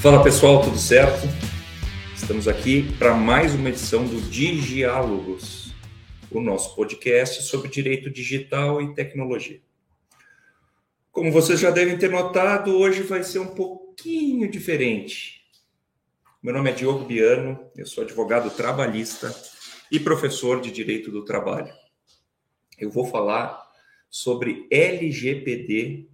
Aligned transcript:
Fala 0.00 0.22
pessoal, 0.22 0.62
tudo 0.62 0.78
certo? 0.78 1.26
Estamos 2.14 2.46
aqui 2.46 2.84
para 3.00 3.14
mais 3.14 3.52
uma 3.56 3.68
edição 3.68 4.06
do 4.06 4.20
Digiálogos, 4.30 5.74
o 6.30 6.40
nosso 6.40 6.76
podcast 6.76 7.42
sobre 7.42 7.68
direito 7.68 8.08
digital 8.08 8.80
e 8.80 8.94
tecnologia. 8.94 9.60
Como 11.10 11.32
vocês 11.32 11.58
já 11.58 11.72
devem 11.72 11.98
ter 11.98 12.10
notado, 12.10 12.78
hoje 12.78 13.02
vai 13.02 13.24
ser 13.24 13.40
um 13.40 13.48
pouquinho 13.48 14.48
diferente. 14.48 15.42
Meu 16.40 16.54
nome 16.54 16.70
é 16.70 16.74
Diogo 16.74 17.04
Biano, 17.04 17.58
eu 17.76 17.84
sou 17.84 18.04
advogado 18.04 18.50
trabalhista 18.50 19.34
e 19.90 19.98
professor 19.98 20.60
de 20.60 20.70
Direito 20.70 21.10
do 21.10 21.24
Trabalho. 21.24 21.74
Eu 22.78 22.88
vou 22.88 23.04
falar 23.04 23.60
sobre 24.08 24.68
LGPD 24.70 26.08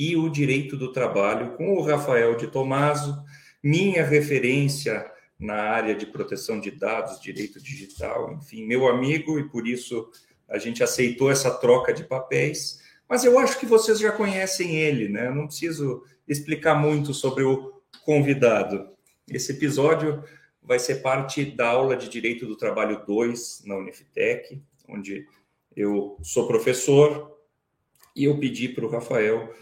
e 0.00 0.16
o 0.16 0.30
direito 0.30 0.78
do 0.78 0.92
trabalho 0.92 1.58
com 1.58 1.74
o 1.74 1.82
Rafael 1.82 2.34
de 2.34 2.46
Tomaso, 2.46 3.22
minha 3.62 4.02
referência 4.02 5.04
na 5.38 5.56
área 5.56 5.94
de 5.94 6.06
proteção 6.06 6.58
de 6.58 6.70
dados, 6.70 7.20
direito 7.20 7.62
digital, 7.62 8.32
enfim, 8.32 8.64
meu 8.64 8.88
amigo, 8.88 9.38
e 9.38 9.46
por 9.46 9.68
isso 9.68 10.10
a 10.48 10.56
gente 10.56 10.82
aceitou 10.82 11.30
essa 11.30 11.50
troca 11.50 11.92
de 11.92 12.02
papéis. 12.02 12.80
Mas 13.06 13.24
eu 13.24 13.38
acho 13.38 13.60
que 13.60 13.66
vocês 13.66 13.98
já 13.98 14.10
conhecem 14.10 14.74
ele, 14.74 15.06
né? 15.06 15.28
Não 15.28 15.46
preciso 15.46 16.02
explicar 16.26 16.74
muito 16.76 17.12
sobre 17.12 17.44
o 17.44 17.70
convidado. 18.02 18.88
Esse 19.28 19.52
episódio 19.52 20.24
vai 20.62 20.78
ser 20.78 21.02
parte 21.02 21.44
da 21.44 21.68
aula 21.68 21.94
de 21.94 22.08
Direito 22.08 22.46
do 22.46 22.56
Trabalho 22.56 23.04
2 23.06 23.64
na 23.66 23.76
Unifitec, 23.76 24.62
onde 24.88 25.26
eu 25.76 26.16
sou 26.22 26.46
professor 26.46 27.36
e 28.16 28.24
eu 28.24 28.38
pedi 28.38 28.66
para 28.66 28.86
o 28.86 28.90
Rafael 28.90 29.54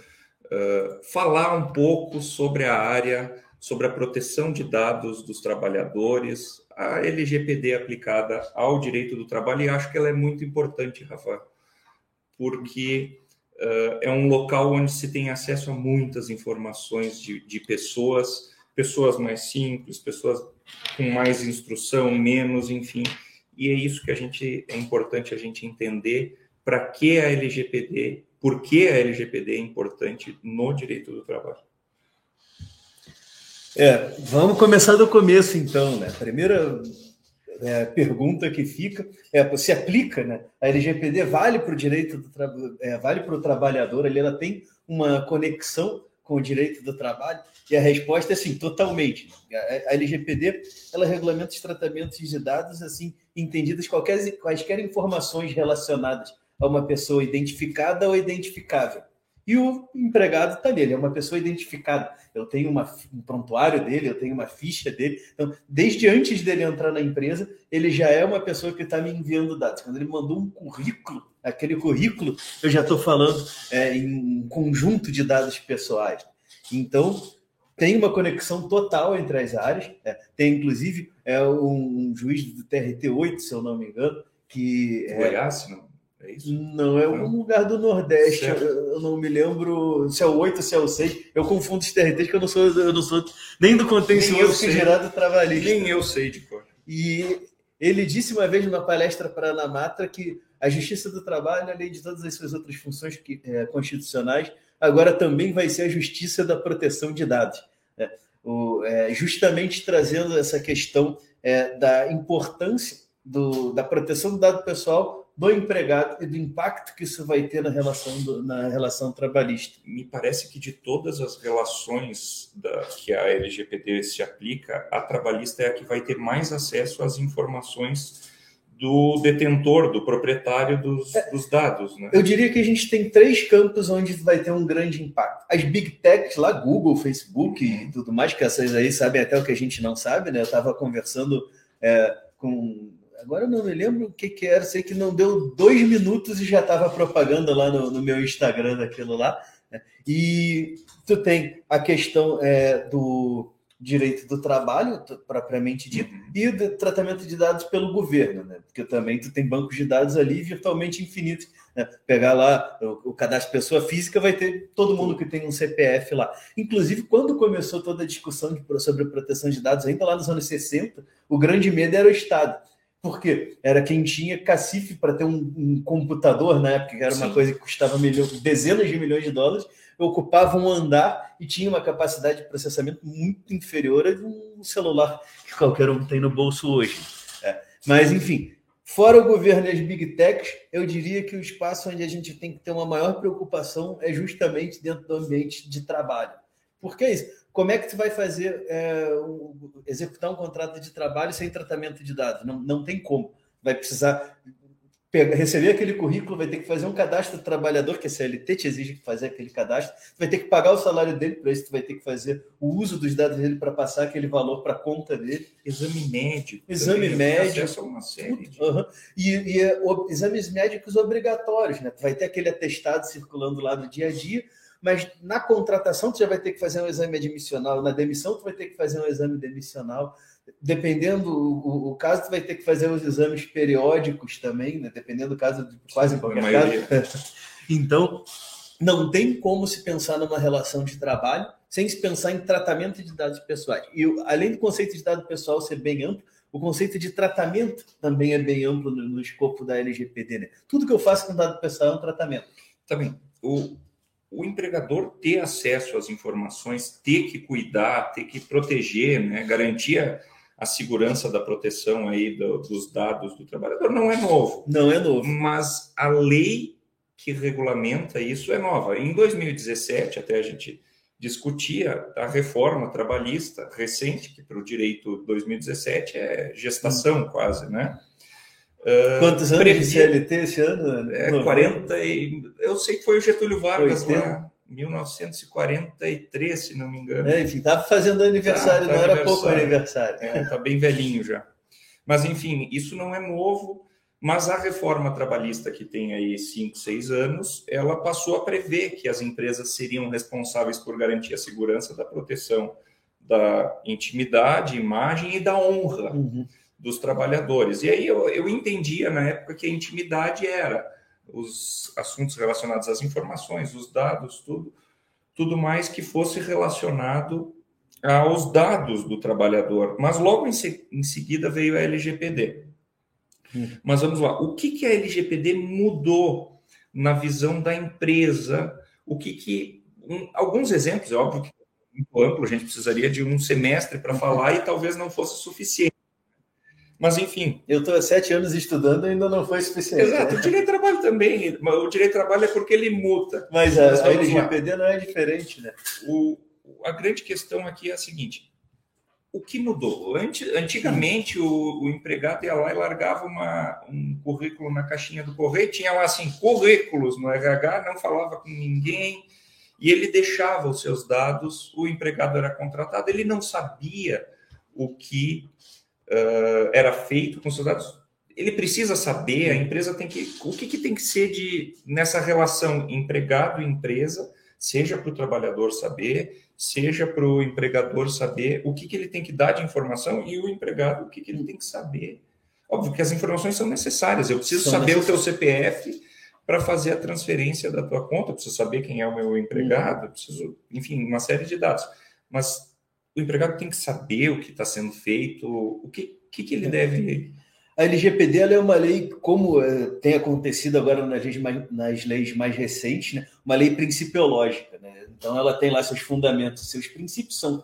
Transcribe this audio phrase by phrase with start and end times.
[1.13, 7.75] falar um pouco sobre a área, sobre a proteção de dados dos trabalhadores, a LGPD
[7.75, 11.43] aplicada ao direito do trabalho, e acho que ela é muito importante, Rafa,
[12.37, 13.21] porque
[13.57, 19.19] uh, é um local onde se tem acesso a muitas informações de, de pessoas, pessoas
[19.19, 20.41] mais simples, pessoas
[20.97, 23.03] com mais instrução, menos, enfim.
[23.57, 28.25] E é isso que a gente é importante a gente entender para que a LGPD
[28.41, 31.59] por que a LGPD é importante no direito do trabalho.
[33.77, 35.97] É, vamos começar do começo, então.
[35.97, 36.11] Né?
[36.19, 36.83] Primeira
[37.61, 40.45] é, pergunta que fica é se aplica, né?
[40.61, 44.37] A LGPD vale para o direito do trabalho, é, vale para o trabalhador, ali ela
[44.37, 47.41] tem uma conexão com o direito do trabalho?
[47.71, 49.29] E a resposta é sim, totalmente.
[49.89, 56.87] A LGPD ela regulamenta os tratamentos de dados assim entendidas quaisquer informações relacionadas a uma
[56.87, 59.03] pessoa identificada ou identificável.
[59.49, 62.13] E o empregado está ali, ele é uma pessoa identificada.
[62.35, 65.19] Eu tenho uma, um prontuário dele, eu tenho uma ficha dele.
[65.33, 69.11] Então, desde antes dele entrar na empresa, ele já é uma pessoa que está me
[69.11, 69.81] enviando dados.
[69.81, 75.11] Quando ele mandou um currículo, aquele currículo, eu já estou falando é, em um conjunto
[75.11, 76.27] de dados pessoais.
[76.71, 77.19] Então,
[77.75, 79.91] tem uma conexão total entre as áreas.
[80.05, 85.07] É, tem, inclusive, é um, um juiz do TRT8, se eu não me engano, que.
[85.09, 85.88] É, Goiás, não?
[86.21, 86.53] É isso?
[86.53, 88.45] Não, é algum lugar do Nordeste.
[88.45, 91.27] Eu, eu, não me lembro se é o 8 ou se é o 6.
[91.35, 93.25] Eu confundo os TRTs, que eu não sou, eu não sou
[93.61, 95.69] nem do contencioso que gerado trabalhista.
[95.69, 96.65] Nem eu sei de cor.
[96.87, 97.41] E
[97.79, 101.93] ele disse uma vez numa palestra para a Anamatra que a Justiça do Trabalho, além
[101.93, 104.51] de todas as suas outras funções que, é, constitucionais,
[104.81, 107.63] agora também vai ser a Justiça da Proteção de Dados.
[107.97, 108.11] É,
[108.43, 115.18] o, é, justamente trazendo essa questão é, da importância do, da proteção do dado pessoal
[115.39, 119.79] do empregado e do impacto que isso vai ter na relação, do, na relação trabalhista.
[119.87, 125.63] Me parece que de todas as relações da, que a LGPD se aplica, a trabalhista
[125.63, 128.29] é a que vai ter mais acesso às informações
[128.81, 131.97] do detentor, do proprietário dos, é, dos dados.
[131.97, 132.11] Né?
[132.13, 135.47] Eu diria que a gente tem três campos onde vai ter um grande impacto.
[135.49, 139.45] As big techs lá, Google, Facebook e tudo mais, que essas aí sabem até o
[139.45, 140.41] que a gente não sabe, né?
[140.41, 141.49] Eu estava conversando
[141.81, 142.98] é, com
[143.29, 146.41] Agora eu não me lembro o que, que era, sei que não deu dois minutos
[146.41, 149.39] e já estava propaganda lá no, no, meu Instagram daquilo lá.
[149.71, 149.83] Né?
[150.07, 156.31] E tu tem a questão é, do direito do trabalho, propriamente dito, uhum.
[156.35, 158.61] e do tratamento de dados pelo governo, né?
[158.65, 161.49] Porque também tu tem bancos de dados ali virtualmente infinitos.
[161.77, 161.87] Né?
[162.07, 166.15] Pegar lá o, o cadastro pessoa física, vai ter todo mundo que tem um CPF
[166.15, 166.33] lá.
[166.57, 170.47] Inclusive, quando começou toda a discussão de, sobre proteção de dados, ainda lá nos anos
[170.47, 172.67] 60, o grande medo era o Estado
[173.01, 177.25] porque era quem tinha cacife para ter um, um, computador na época, que era Sim.
[177.25, 177.97] uma coisa que custava
[178.43, 179.67] dezenas de milhões de dólares,
[179.99, 185.21] ocupava um andar e tinha uma capacidade de processamento muito inferior a de um celular
[185.47, 186.99] que qualquer um tem no bolso hoje.
[187.43, 187.61] É.
[187.87, 188.53] Mas, enfim,
[188.85, 192.35] fora o governo e as big techs, eu diria que o espaço onde a gente
[192.35, 196.33] tem que ter uma maior preocupação é justamente dentro do ambiente de trabalho.
[196.81, 197.27] Por que isso?
[197.59, 199.11] Como é que tu vai fazer é,
[199.85, 202.47] executar um contrato de trabalho sem tratamento de dados?
[202.47, 203.33] Não, não tem como.
[203.61, 204.39] Vai precisar
[205.11, 208.55] pegar, receber aquele currículo, vai ter que fazer um cadastro do trabalhador, que a CLT
[208.55, 211.73] te exige fazer aquele cadastro, vai ter que pagar o salário dele, para isso tu
[211.73, 214.79] vai ter que fazer o uso dos dados dele para passar aquele valor para a
[214.79, 215.49] conta dele.
[215.67, 216.65] Exame médico.
[216.69, 217.83] Exame médico.
[217.83, 218.63] Uma série de...
[218.63, 218.85] uhum.
[219.17, 221.91] E, e o, exames médicos obrigatórios, né?
[221.91, 224.45] Tu vai ter aquele atestado circulando lá no dia a dia,
[224.81, 228.45] mas na contratação tu já vai ter que fazer um exame admissional, na demissão tu
[228.45, 230.17] vai ter que fazer um exame demissional,
[230.63, 234.91] dependendo o, o caso tu vai ter que fazer os exames periódicos também, né?
[234.95, 237.33] dependendo do caso, quase em qualquer caso.
[237.69, 238.25] então,
[238.81, 243.15] não tem como se pensar numa relação de trabalho sem se pensar em tratamento de
[243.15, 243.85] dados pessoais.
[243.95, 248.33] E além do conceito de dado pessoal ser bem amplo, o conceito de tratamento também
[248.33, 250.39] é bem amplo no, no escopo da LGPD.
[250.39, 250.51] Né?
[250.67, 252.47] Tudo que eu faço com dado pessoal é um tratamento.
[252.87, 253.21] Também.
[253.43, 253.77] O,
[254.31, 259.45] o empregador ter acesso às informações, ter que cuidar, ter que proteger, né?
[259.45, 260.21] garantir a,
[260.59, 264.65] a segurança da proteção aí do, dos dados do trabalhador não é novo.
[264.67, 265.27] Não é novo.
[265.27, 266.77] Mas a lei
[267.17, 268.99] que regulamenta isso é nova.
[268.99, 270.81] Em 2017, até a gente
[271.19, 277.29] discutia a reforma trabalhista recente, que para o direito 2017 é gestação hum.
[277.29, 277.99] quase, né?
[278.81, 281.13] Uh, Quantos anos previa, de CLT esse ano?
[281.13, 284.27] É, 40 e, eu sei que foi o Getúlio Vargas 80.
[284.27, 287.29] lá, 1943, se não me engano.
[287.29, 290.15] É, enfim, estava fazendo aniversário, tá, tá não era pouco aniversário.
[290.15, 291.47] Está é, tá bem velhinho já.
[292.07, 293.87] Mas, enfim, isso não é novo.
[294.21, 299.09] Mas a reforma trabalhista, que tem aí cinco, seis anos, ela passou a prever que
[299.09, 302.77] as empresas seriam responsáveis por garantir a segurança da proteção
[303.21, 306.47] da intimidade, imagem e da honra uhum.
[306.79, 307.83] Dos trabalhadores.
[307.83, 310.87] E aí eu, eu entendia na época que a intimidade era
[311.27, 314.73] os assuntos relacionados às informações, os dados, tudo,
[315.35, 317.55] tudo mais que fosse relacionado
[318.03, 319.97] aos dados do trabalhador.
[319.99, 322.69] Mas logo em, se, em seguida veio a LGPD.
[323.83, 328.79] Mas vamos lá, o que, que a LGPD mudou na visão da empresa?
[329.07, 329.85] O que que.
[330.09, 331.51] Um, alguns exemplos, é óbvio que
[331.93, 335.98] muito amplo, a gente precisaria de um semestre para falar e talvez não fosse suficiente.
[336.99, 337.63] Mas, enfim.
[337.69, 340.03] Eu estou há sete anos estudando e ainda não foi suficiente.
[340.03, 341.57] Exato, o direito de trabalho também.
[341.61, 343.49] O direito de trabalho é porque ele muta.
[343.53, 345.73] Mas a, a LGPD não é diferente, né?
[346.09, 346.37] O,
[346.85, 348.51] a grande questão aqui é a seguinte:
[349.33, 350.17] o que mudou?
[350.17, 355.71] Antigamente, o, o, empregado ia lá e largava uma, um currículo na caixinha do correio,
[355.71, 359.25] tinha lá assim, currículos no RH, não falava com ninguém,
[359.79, 364.27] e ele deixava os seus dados, o empregado era contratado, ele não sabia
[364.75, 365.49] o que
[366.11, 367.99] uh, era feito com seus dados.
[368.37, 370.37] Ele precisa saber, a empresa tem que.
[370.45, 376.45] O que, que tem que ser de nessa relação empregado-empresa, seja para o trabalhador saber,
[376.57, 380.39] seja para o empregador saber o que, que ele tem que dar de informação e
[380.39, 382.23] o empregado o que, que ele tem que saber.
[382.69, 384.29] Óbvio que as informações são necessárias.
[384.29, 386.01] Eu preciso são saber o teu CPF
[386.47, 390.07] para fazer a transferência da tua conta, eu preciso saber quem é o meu empregado,
[390.07, 391.85] eu preciso, enfim, uma série de dados.
[392.31, 392.75] Mas
[393.21, 396.67] o empregado tem que saber o que está sendo feito, o que, que, que ele
[396.67, 396.71] é.
[396.71, 397.35] deve
[397.79, 402.35] a LGPD é uma lei, como é, tem acontecido agora nas leis mais, nas leis
[402.35, 403.29] mais recentes, né?
[403.47, 404.77] uma lei principiológica.
[404.83, 405.07] Né?
[405.17, 407.63] Então, ela tem lá seus fundamentos, seus princípios são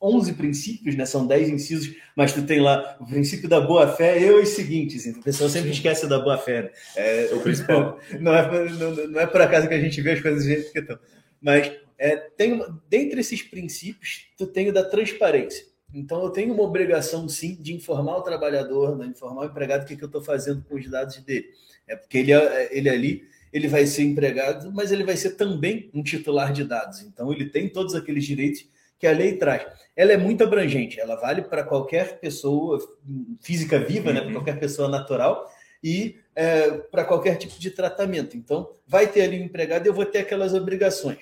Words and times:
11 0.00 0.34
princípios, 0.34 0.94
né? 0.94 1.04
são 1.04 1.26
10 1.26 1.48
incisos, 1.48 1.92
mas 2.14 2.32
tu 2.32 2.42
tem 2.42 2.60
lá 2.60 2.96
o 3.00 3.06
princípio 3.06 3.48
da 3.48 3.60
boa-fé 3.60 4.22
e 4.22 4.30
os 4.30 4.50
seguintes. 4.50 5.06
Então, 5.06 5.22
o 5.22 5.24
pessoal 5.24 5.50
sempre 5.50 5.70
esquece 5.70 6.06
da 6.06 6.20
boa-fé. 6.20 6.62
Né? 6.62 6.70
É, 6.94 7.30
o 7.32 7.40
principal. 7.40 7.98
Não 8.20 8.32
é, 8.32 8.70
não, 8.70 8.94
não 9.08 9.20
é 9.20 9.26
por 9.26 9.40
acaso 9.40 9.66
que 9.66 9.74
a 9.74 9.80
gente 9.80 10.00
vê 10.00 10.12
as 10.12 10.20
coisas 10.20 10.44
do 10.44 10.48
jeito 10.48 10.70
que 10.70 10.78
estão. 10.78 10.96
Mas 11.42 11.72
é, 11.98 12.16
tem, 12.16 12.64
dentre 12.88 13.20
esses 13.20 13.42
princípios, 13.42 14.28
tu 14.36 14.46
tem 14.46 14.68
o 14.68 14.72
da 14.72 14.84
transparência. 14.84 15.66
Então, 15.92 16.22
eu 16.22 16.30
tenho 16.30 16.54
uma 16.54 16.62
obrigação, 16.62 17.28
sim, 17.28 17.56
de 17.60 17.74
informar 17.74 18.18
o 18.18 18.22
trabalhador, 18.22 18.96
né, 18.96 19.06
informar 19.06 19.42
o 19.42 19.50
empregado 19.50 19.82
o 19.82 19.86
que, 19.86 19.96
que 19.96 20.04
eu 20.04 20.06
estou 20.06 20.22
fazendo 20.22 20.62
com 20.62 20.76
os 20.76 20.88
dados 20.88 21.16
dele. 21.18 21.48
É 21.86 21.96
porque 21.96 22.18
ele, 22.18 22.32
ele 22.70 22.88
ali 22.88 23.28
ele 23.50 23.66
vai 23.66 23.86
ser 23.86 24.02
empregado, 24.02 24.70
mas 24.72 24.92
ele 24.92 25.02
vai 25.02 25.16
ser 25.16 25.30
também 25.30 25.90
um 25.94 26.02
titular 26.02 26.52
de 26.52 26.64
dados. 26.64 27.00
Então, 27.00 27.32
ele 27.32 27.46
tem 27.46 27.66
todos 27.66 27.94
aqueles 27.94 28.24
direitos 28.24 28.68
que 28.98 29.06
a 29.06 29.12
lei 29.12 29.36
traz. 29.36 29.66
Ela 29.96 30.12
é 30.12 30.16
muito 30.16 30.44
abrangente, 30.44 31.00
ela 31.00 31.16
vale 31.16 31.42
para 31.42 31.64
qualquer 31.64 32.20
pessoa 32.20 32.78
física 33.40 33.78
viva, 33.78 34.12
né, 34.12 34.20
para 34.20 34.28
uhum. 34.28 34.34
qualquer 34.34 34.60
pessoa 34.60 34.88
natural 34.88 35.50
e 35.82 36.18
é, 36.36 36.70
para 36.70 37.04
qualquer 37.04 37.36
tipo 37.36 37.58
de 37.58 37.70
tratamento. 37.70 38.36
Então, 38.36 38.70
vai 38.86 39.06
ter 39.06 39.22
ali 39.22 39.40
um 39.40 39.44
empregado 39.44 39.86
e 39.86 39.88
eu 39.88 39.94
vou 39.94 40.04
ter 40.04 40.18
aquelas 40.18 40.52
obrigações 40.52 41.18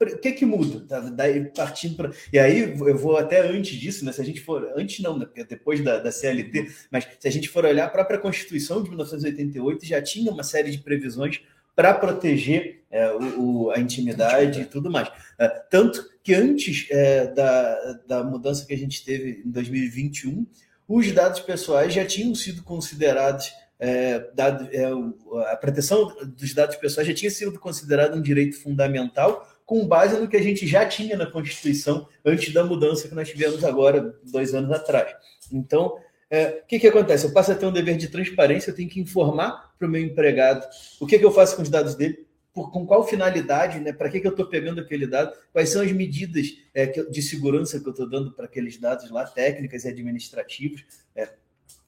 o 0.00 0.18
que 0.18 0.32
que 0.32 0.46
muda? 0.46 0.84
Tá? 0.86 1.00
Daí 1.00 1.44
partindo 1.56 1.96
para. 1.96 2.10
E 2.32 2.38
aí 2.38 2.60
eu 2.60 2.98
vou 2.98 3.16
até 3.16 3.40
antes 3.40 3.78
disso, 3.78 4.04
né? 4.04 4.12
Se 4.12 4.20
a 4.20 4.24
gente 4.24 4.40
for. 4.40 4.72
Antes 4.76 5.00
não, 5.00 5.18
né? 5.18 5.26
Porque 5.26 5.44
depois 5.44 5.82
da, 5.82 5.98
da 5.98 6.10
CLT, 6.10 6.70
mas 6.90 7.06
se 7.18 7.28
a 7.28 7.30
gente 7.30 7.48
for 7.48 7.64
olhar 7.64 7.84
a 7.84 7.90
própria 7.90 8.18
Constituição 8.18 8.82
de 8.82 8.88
1988, 8.88 9.86
já 9.86 10.02
tinha 10.02 10.30
uma 10.30 10.42
série 10.42 10.70
de 10.70 10.78
previsões 10.78 11.40
para 11.74 11.92
proteger 11.92 12.84
é, 12.90 13.10
o, 13.12 13.40
o, 13.40 13.70
a 13.70 13.78
intimidade 13.78 14.60
e 14.60 14.64
tudo 14.64 14.90
mais. 14.90 15.10
É, 15.38 15.48
tanto 15.48 16.08
que 16.22 16.32
antes 16.32 16.86
é, 16.90 17.26
da, 17.26 18.00
da 18.06 18.24
mudança 18.24 18.64
que 18.64 18.72
a 18.72 18.78
gente 18.78 19.04
teve 19.04 19.42
em 19.44 19.50
2021, 19.50 20.46
os 20.88 21.10
dados 21.12 21.40
pessoais 21.40 21.92
já 21.92 22.04
tinham 22.04 22.34
sido 22.34 22.62
considerados. 22.62 23.52
É, 23.78 24.30
dado, 24.34 24.68
é, 24.72 24.84
a 25.50 25.56
proteção 25.56 26.14
dos 26.24 26.54
dados 26.54 26.76
pessoais 26.76 27.08
já 27.08 27.14
tinha 27.14 27.30
sido 27.30 27.58
considerada 27.58 28.16
um 28.16 28.22
direito 28.22 28.56
fundamental 28.62 29.53
com 29.64 29.86
base 29.86 30.18
no 30.18 30.28
que 30.28 30.36
a 30.36 30.42
gente 30.42 30.66
já 30.66 30.86
tinha 30.86 31.16
na 31.16 31.26
Constituição 31.26 32.08
antes 32.24 32.52
da 32.52 32.64
mudança 32.64 33.08
que 33.08 33.14
nós 33.14 33.28
tivemos 33.28 33.64
agora, 33.64 34.14
dois 34.24 34.54
anos 34.54 34.70
atrás. 34.70 35.14
Então, 35.52 35.96
é, 36.30 36.62
o 36.64 36.66
que, 36.66 36.78
que 36.78 36.88
acontece? 36.88 37.26
Eu 37.26 37.32
passo 37.32 37.52
a 37.52 37.54
ter 37.54 37.66
um 37.66 37.72
dever 37.72 37.96
de 37.96 38.08
transparência, 38.08 38.70
eu 38.70 38.74
tenho 38.74 38.88
que 38.88 39.00
informar 39.00 39.74
para 39.78 39.86
o 39.86 39.90
meu 39.90 40.02
empregado 40.02 40.66
o 41.00 41.06
que, 41.06 41.18
que 41.18 41.24
eu 41.24 41.30
faço 41.30 41.56
com 41.56 41.62
os 41.62 41.68
dados 41.68 41.94
dele, 41.94 42.26
por, 42.52 42.70
com 42.70 42.86
qual 42.86 43.06
finalidade, 43.06 43.80
né? 43.80 43.92
para 43.92 44.08
que, 44.08 44.20
que 44.20 44.26
eu 44.26 44.30
estou 44.30 44.46
pegando 44.46 44.80
aquele 44.80 45.06
dado, 45.06 45.32
quais 45.52 45.68
são 45.70 45.82
as 45.82 45.92
medidas 45.92 46.46
é, 46.72 46.86
de 46.86 47.22
segurança 47.22 47.80
que 47.80 47.86
eu 47.86 47.90
estou 47.90 48.08
dando 48.08 48.32
para 48.32 48.46
aqueles 48.46 48.78
dados 48.78 49.10
lá, 49.10 49.24
técnicas 49.24 49.84
e 49.84 49.88
administrativas. 49.88 50.84
É, 51.16 51.28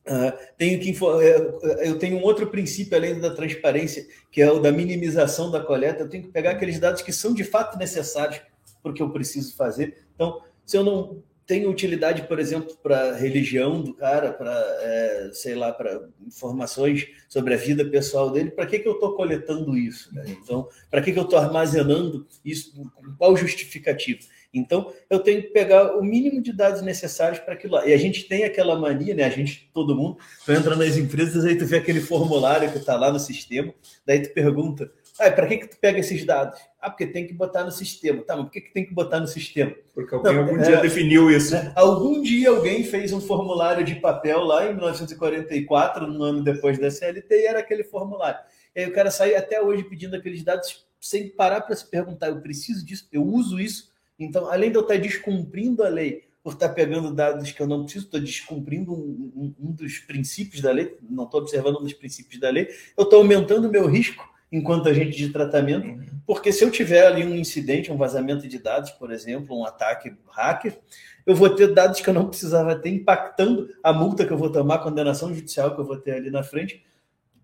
Uh, 0.07 0.33
tenho 0.57 0.79
que 0.79 0.91
é, 0.91 1.89
eu 1.89 1.99
tenho 1.99 2.19
um 2.19 2.23
outro 2.23 2.47
princípio 2.47 2.97
além 2.97 3.19
da 3.19 3.35
transparência, 3.35 4.07
que 4.31 4.41
é 4.41 4.51
o 4.51 4.61
da 4.61 4.71
minimização 4.71 5.51
da 5.51 5.61
coleta. 5.61 6.05
Eu 6.05 6.09
tenho 6.09 6.23
que 6.23 6.31
pegar 6.31 6.53
aqueles 6.53 6.79
dados 6.79 7.03
que 7.03 7.13
são 7.13 7.35
de 7.35 7.43
fato 7.43 7.77
necessários 7.77 8.41
para 8.83 8.93
o 8.93 8.95
que 8.95 9.03
eu 9.03 9.11
preciso 9.11 9.57
fazer. 9.57 10.07
Então, 10.15 10.41
se 10.65 10.77
eu 10.77 10.85
não 10.85 11.23
tenho 11.47 11.71
utilidade, 11.71 12.23
por 12.23 12.41
exemplo, 12.41 12.77
para 12.83 13.15
religião 13.15 13.81
do 13.81 13.95
cara, 13.95 14.33
para, 14.33 14.53
é, 14.81 15.31
sei 15.33 15.55
lá, 15.55 15.73
para 15.73 16.09
informações 16.27 17.07
sobre 17.29 17.55
a 17.55 17.57
vida 17.57 17.85
pessoal 17.85 18.31
dele, 18.31 18.51
para 18.51 18.67
que, 18.67 18.81
que 18.81 18.89
eu 18.89 18.95
estou 18.95 19.15
coletando 19.15 19.77
isso? 19.77 20.13
Né? 20.13 20.25
Então, 20.29 20.69
para 20.91 21.01
que, 21.01 21.13
que 21.13 21.19
eu 21.19 21.23
estou 21.23 21.39
armazenando 21.39 22.27
isso? 22.45 22.73
Qual 23.17 23.37
justificativo? 23.37 24.21
Então, 24.53 24.93
eu 25.11 25.19
tenho 25.19 25.43
que 25.43 25.49
pegar 25.49 25.97
o 25.97 26.03
mínimo 26.03 26.41
de 26.41 26.53
dados 26.53 26.83
necessários 26.83 27.39
para 27.39 27.55
aquilo 27.55 27.75
lá. 27.75 27.87
E 27.87 27.93
a 27.93 27.97
gente 27.97 28.25
tem 28.25 28.45
aquela 28.45 28.79
mania, 28.79 29.15
né? 29.15 29.25
A 29.25 29.31
gente, 29.31 29.71
todo 29.73 29.95
mundo, 29.95 30.19
tu 30.45 30.53
entra 30.53 30.75
nas 30.77 30.97
empresas, 30.97 31.45
aí 31.45 31.57
tu 31.57 31.67
vê 31.67 31.77
aquele 31.77 32.01
formulário 32.01 32.71
que 32.71 32.79
está 32.79 32.97
lá 32.97 33.13
no 33.13 33.19
sistema, 33.19 33.73
daí 34.07 34.21
tu 34.23 34.33
pergunta 34.33 34.91
Ah, 35.19 35.31
para 35.31 35.47
que, 35.47 35.59
que 35.59 35.69
tu 35.69 35.77
pega 35.79 35.99
esses 35.99 36.25
dados? 36.25 36.61
Ah, 36.81 36.91
porque 36.91 37.07
tem 37.07 37.27
que 37.27 37.33
botar 37.33 37.65
no 37.65 37.71
sistema. 37.71 38.23
Tá, 38.23 38.37
mas 38.37 38.47
por 38.47 38.53
que, 38.53 38.61
que 38.61 38.73
tem 38.73 38.85
que 38.85 38.95
botar 38.95 39.19
no 39.19 39.27
sistema? 39.27 39.75
Porque 39.95 40.15
alguém 40.15 40.33
não, 40.35 40.43
algum 40.43 40.59
é, 40.59 40.63
dia 40.63 40.77
definiu 40.77 41.31
isso. 41.31 41.55
Né? 41.55 41.73
Algum 41.75 42.23
dia 42.23 42.51
alguém 42.51 42.85
fez 42.85 43.13
um 43.13 43.21
formulário 43.21 43.85
de 43.85 43.95
papel 43.97 44.41
lá 44.41 44.67
em 44.67 44.75
1944, 44.75 46.07
um 46.07 46.23
ano 46.23 46.45
depois 46.45 46.79
da 46.79 46.91
CLT, 46.91 47.35
e 47.35 47.47
era 47.47 47.61
aquele 47.61 47.83
formulário. 47.83 48.41
E 48.75 48.81
aí 48.81 48.87
o 48.87 48.93
cara 48.93 49.11
sai 49.11 49.35
até 49.35 49.61
hoje 49.61 49.85
pedindo 49.85 50.17
aqueles 50.17 50.45
dados 50.45 50.87
sem 51.01 51.29
parar 51.29 51.63
para 51.63 51.75
se 51.75 51.89
perguntar: 51.89 52.29
eu 52.29 52.41
preciso 52.41 52.85
disso, 52.85 53.09
eu 53.13 53.25
uso 53.25 53.59
isso. 53.59 53.95
Então, 54.19 54.51
além 54.51 54.71
de 54.71 54.77
eu 54.77 54.83
estar 54.83 54.99
descumprindo 54.99 55.83
a 55.83 55.89
lei 55.89 56.25
por 56.43 56.53
estar 56.53 56.69
pegando 56.69 57.13
dados 57.13 57.51
que 57.51 57.61
eu 57.61 57.67
não 57.67 57.83
preciso, 57.83 58.05
estou 58.05 58.21
descumprindo 58.21 58.93
um, 58.93 59.33
um, 59.59 59.69
um 59.69 59.73
dos 59.73 59.99
princípios 59.99 60.63
da 60.63 60.71
lei, 60.71 60.97
não 61.03 61.25
estou 61.25 61.41
observando 61.41 61.79
um 61.79 61.83
dos 61.83 61.93
princípios 61.93 62.41
da 62.41 62.49
lei, 62.51 62.69
eu 62.97 63.03
estou 63.03 63.21
aumentando 63.21 63.67
o 63.67 63.71
meu 63.71 63.87
risco 63.87 64.25
enquanto 64.51 64.89
agente 64.89 65.17
de 65.17 65.31
tratamento, 65.31 65.89
uhum. 65.89 66.07
porque 66.25 66.53
se 66.53 66.63
eu 66.63 66.71
tiver 66.71 67.05
ali 67.05 67.25
um 67.25 67.35
incidente, 67.35 67.91
um 67.91 67.97
vazamento 67.97 68.47
de 68.47 68.59
dados, 68.59 68.93
por 68.93 69.11
exemplo, 69.11 69.59
um 69.59 69.65
ataque 69.65 70.15
hacker, 70.31 70.79
eu 71.27 71.35
vou 71.35 71.51
ter 71.51 71.75
dados 71.75 72.01
que 72.01 72.09
eu 72.09 72.15
não 72.15 72.29
precisava 72.29 72.77
ter, 72.77 72.91
impactando 72.91 73.69
a 73.83 73.93
multa 73.93 74.25
que 74.25 74.33
eu 74.33 74.39
vou 74.39 74.51
tomar, 74.51 74.77
a 74.77 74.79
condenação 74.79 75.35
judicial 75.35 75.75
que 75.75 75.81
eu 75.81 75.85
vou 75.85 75.97
ter 75.97 76.13
ali 76.13 76.31
na 76.31 76.45
frente, 76.45 76.85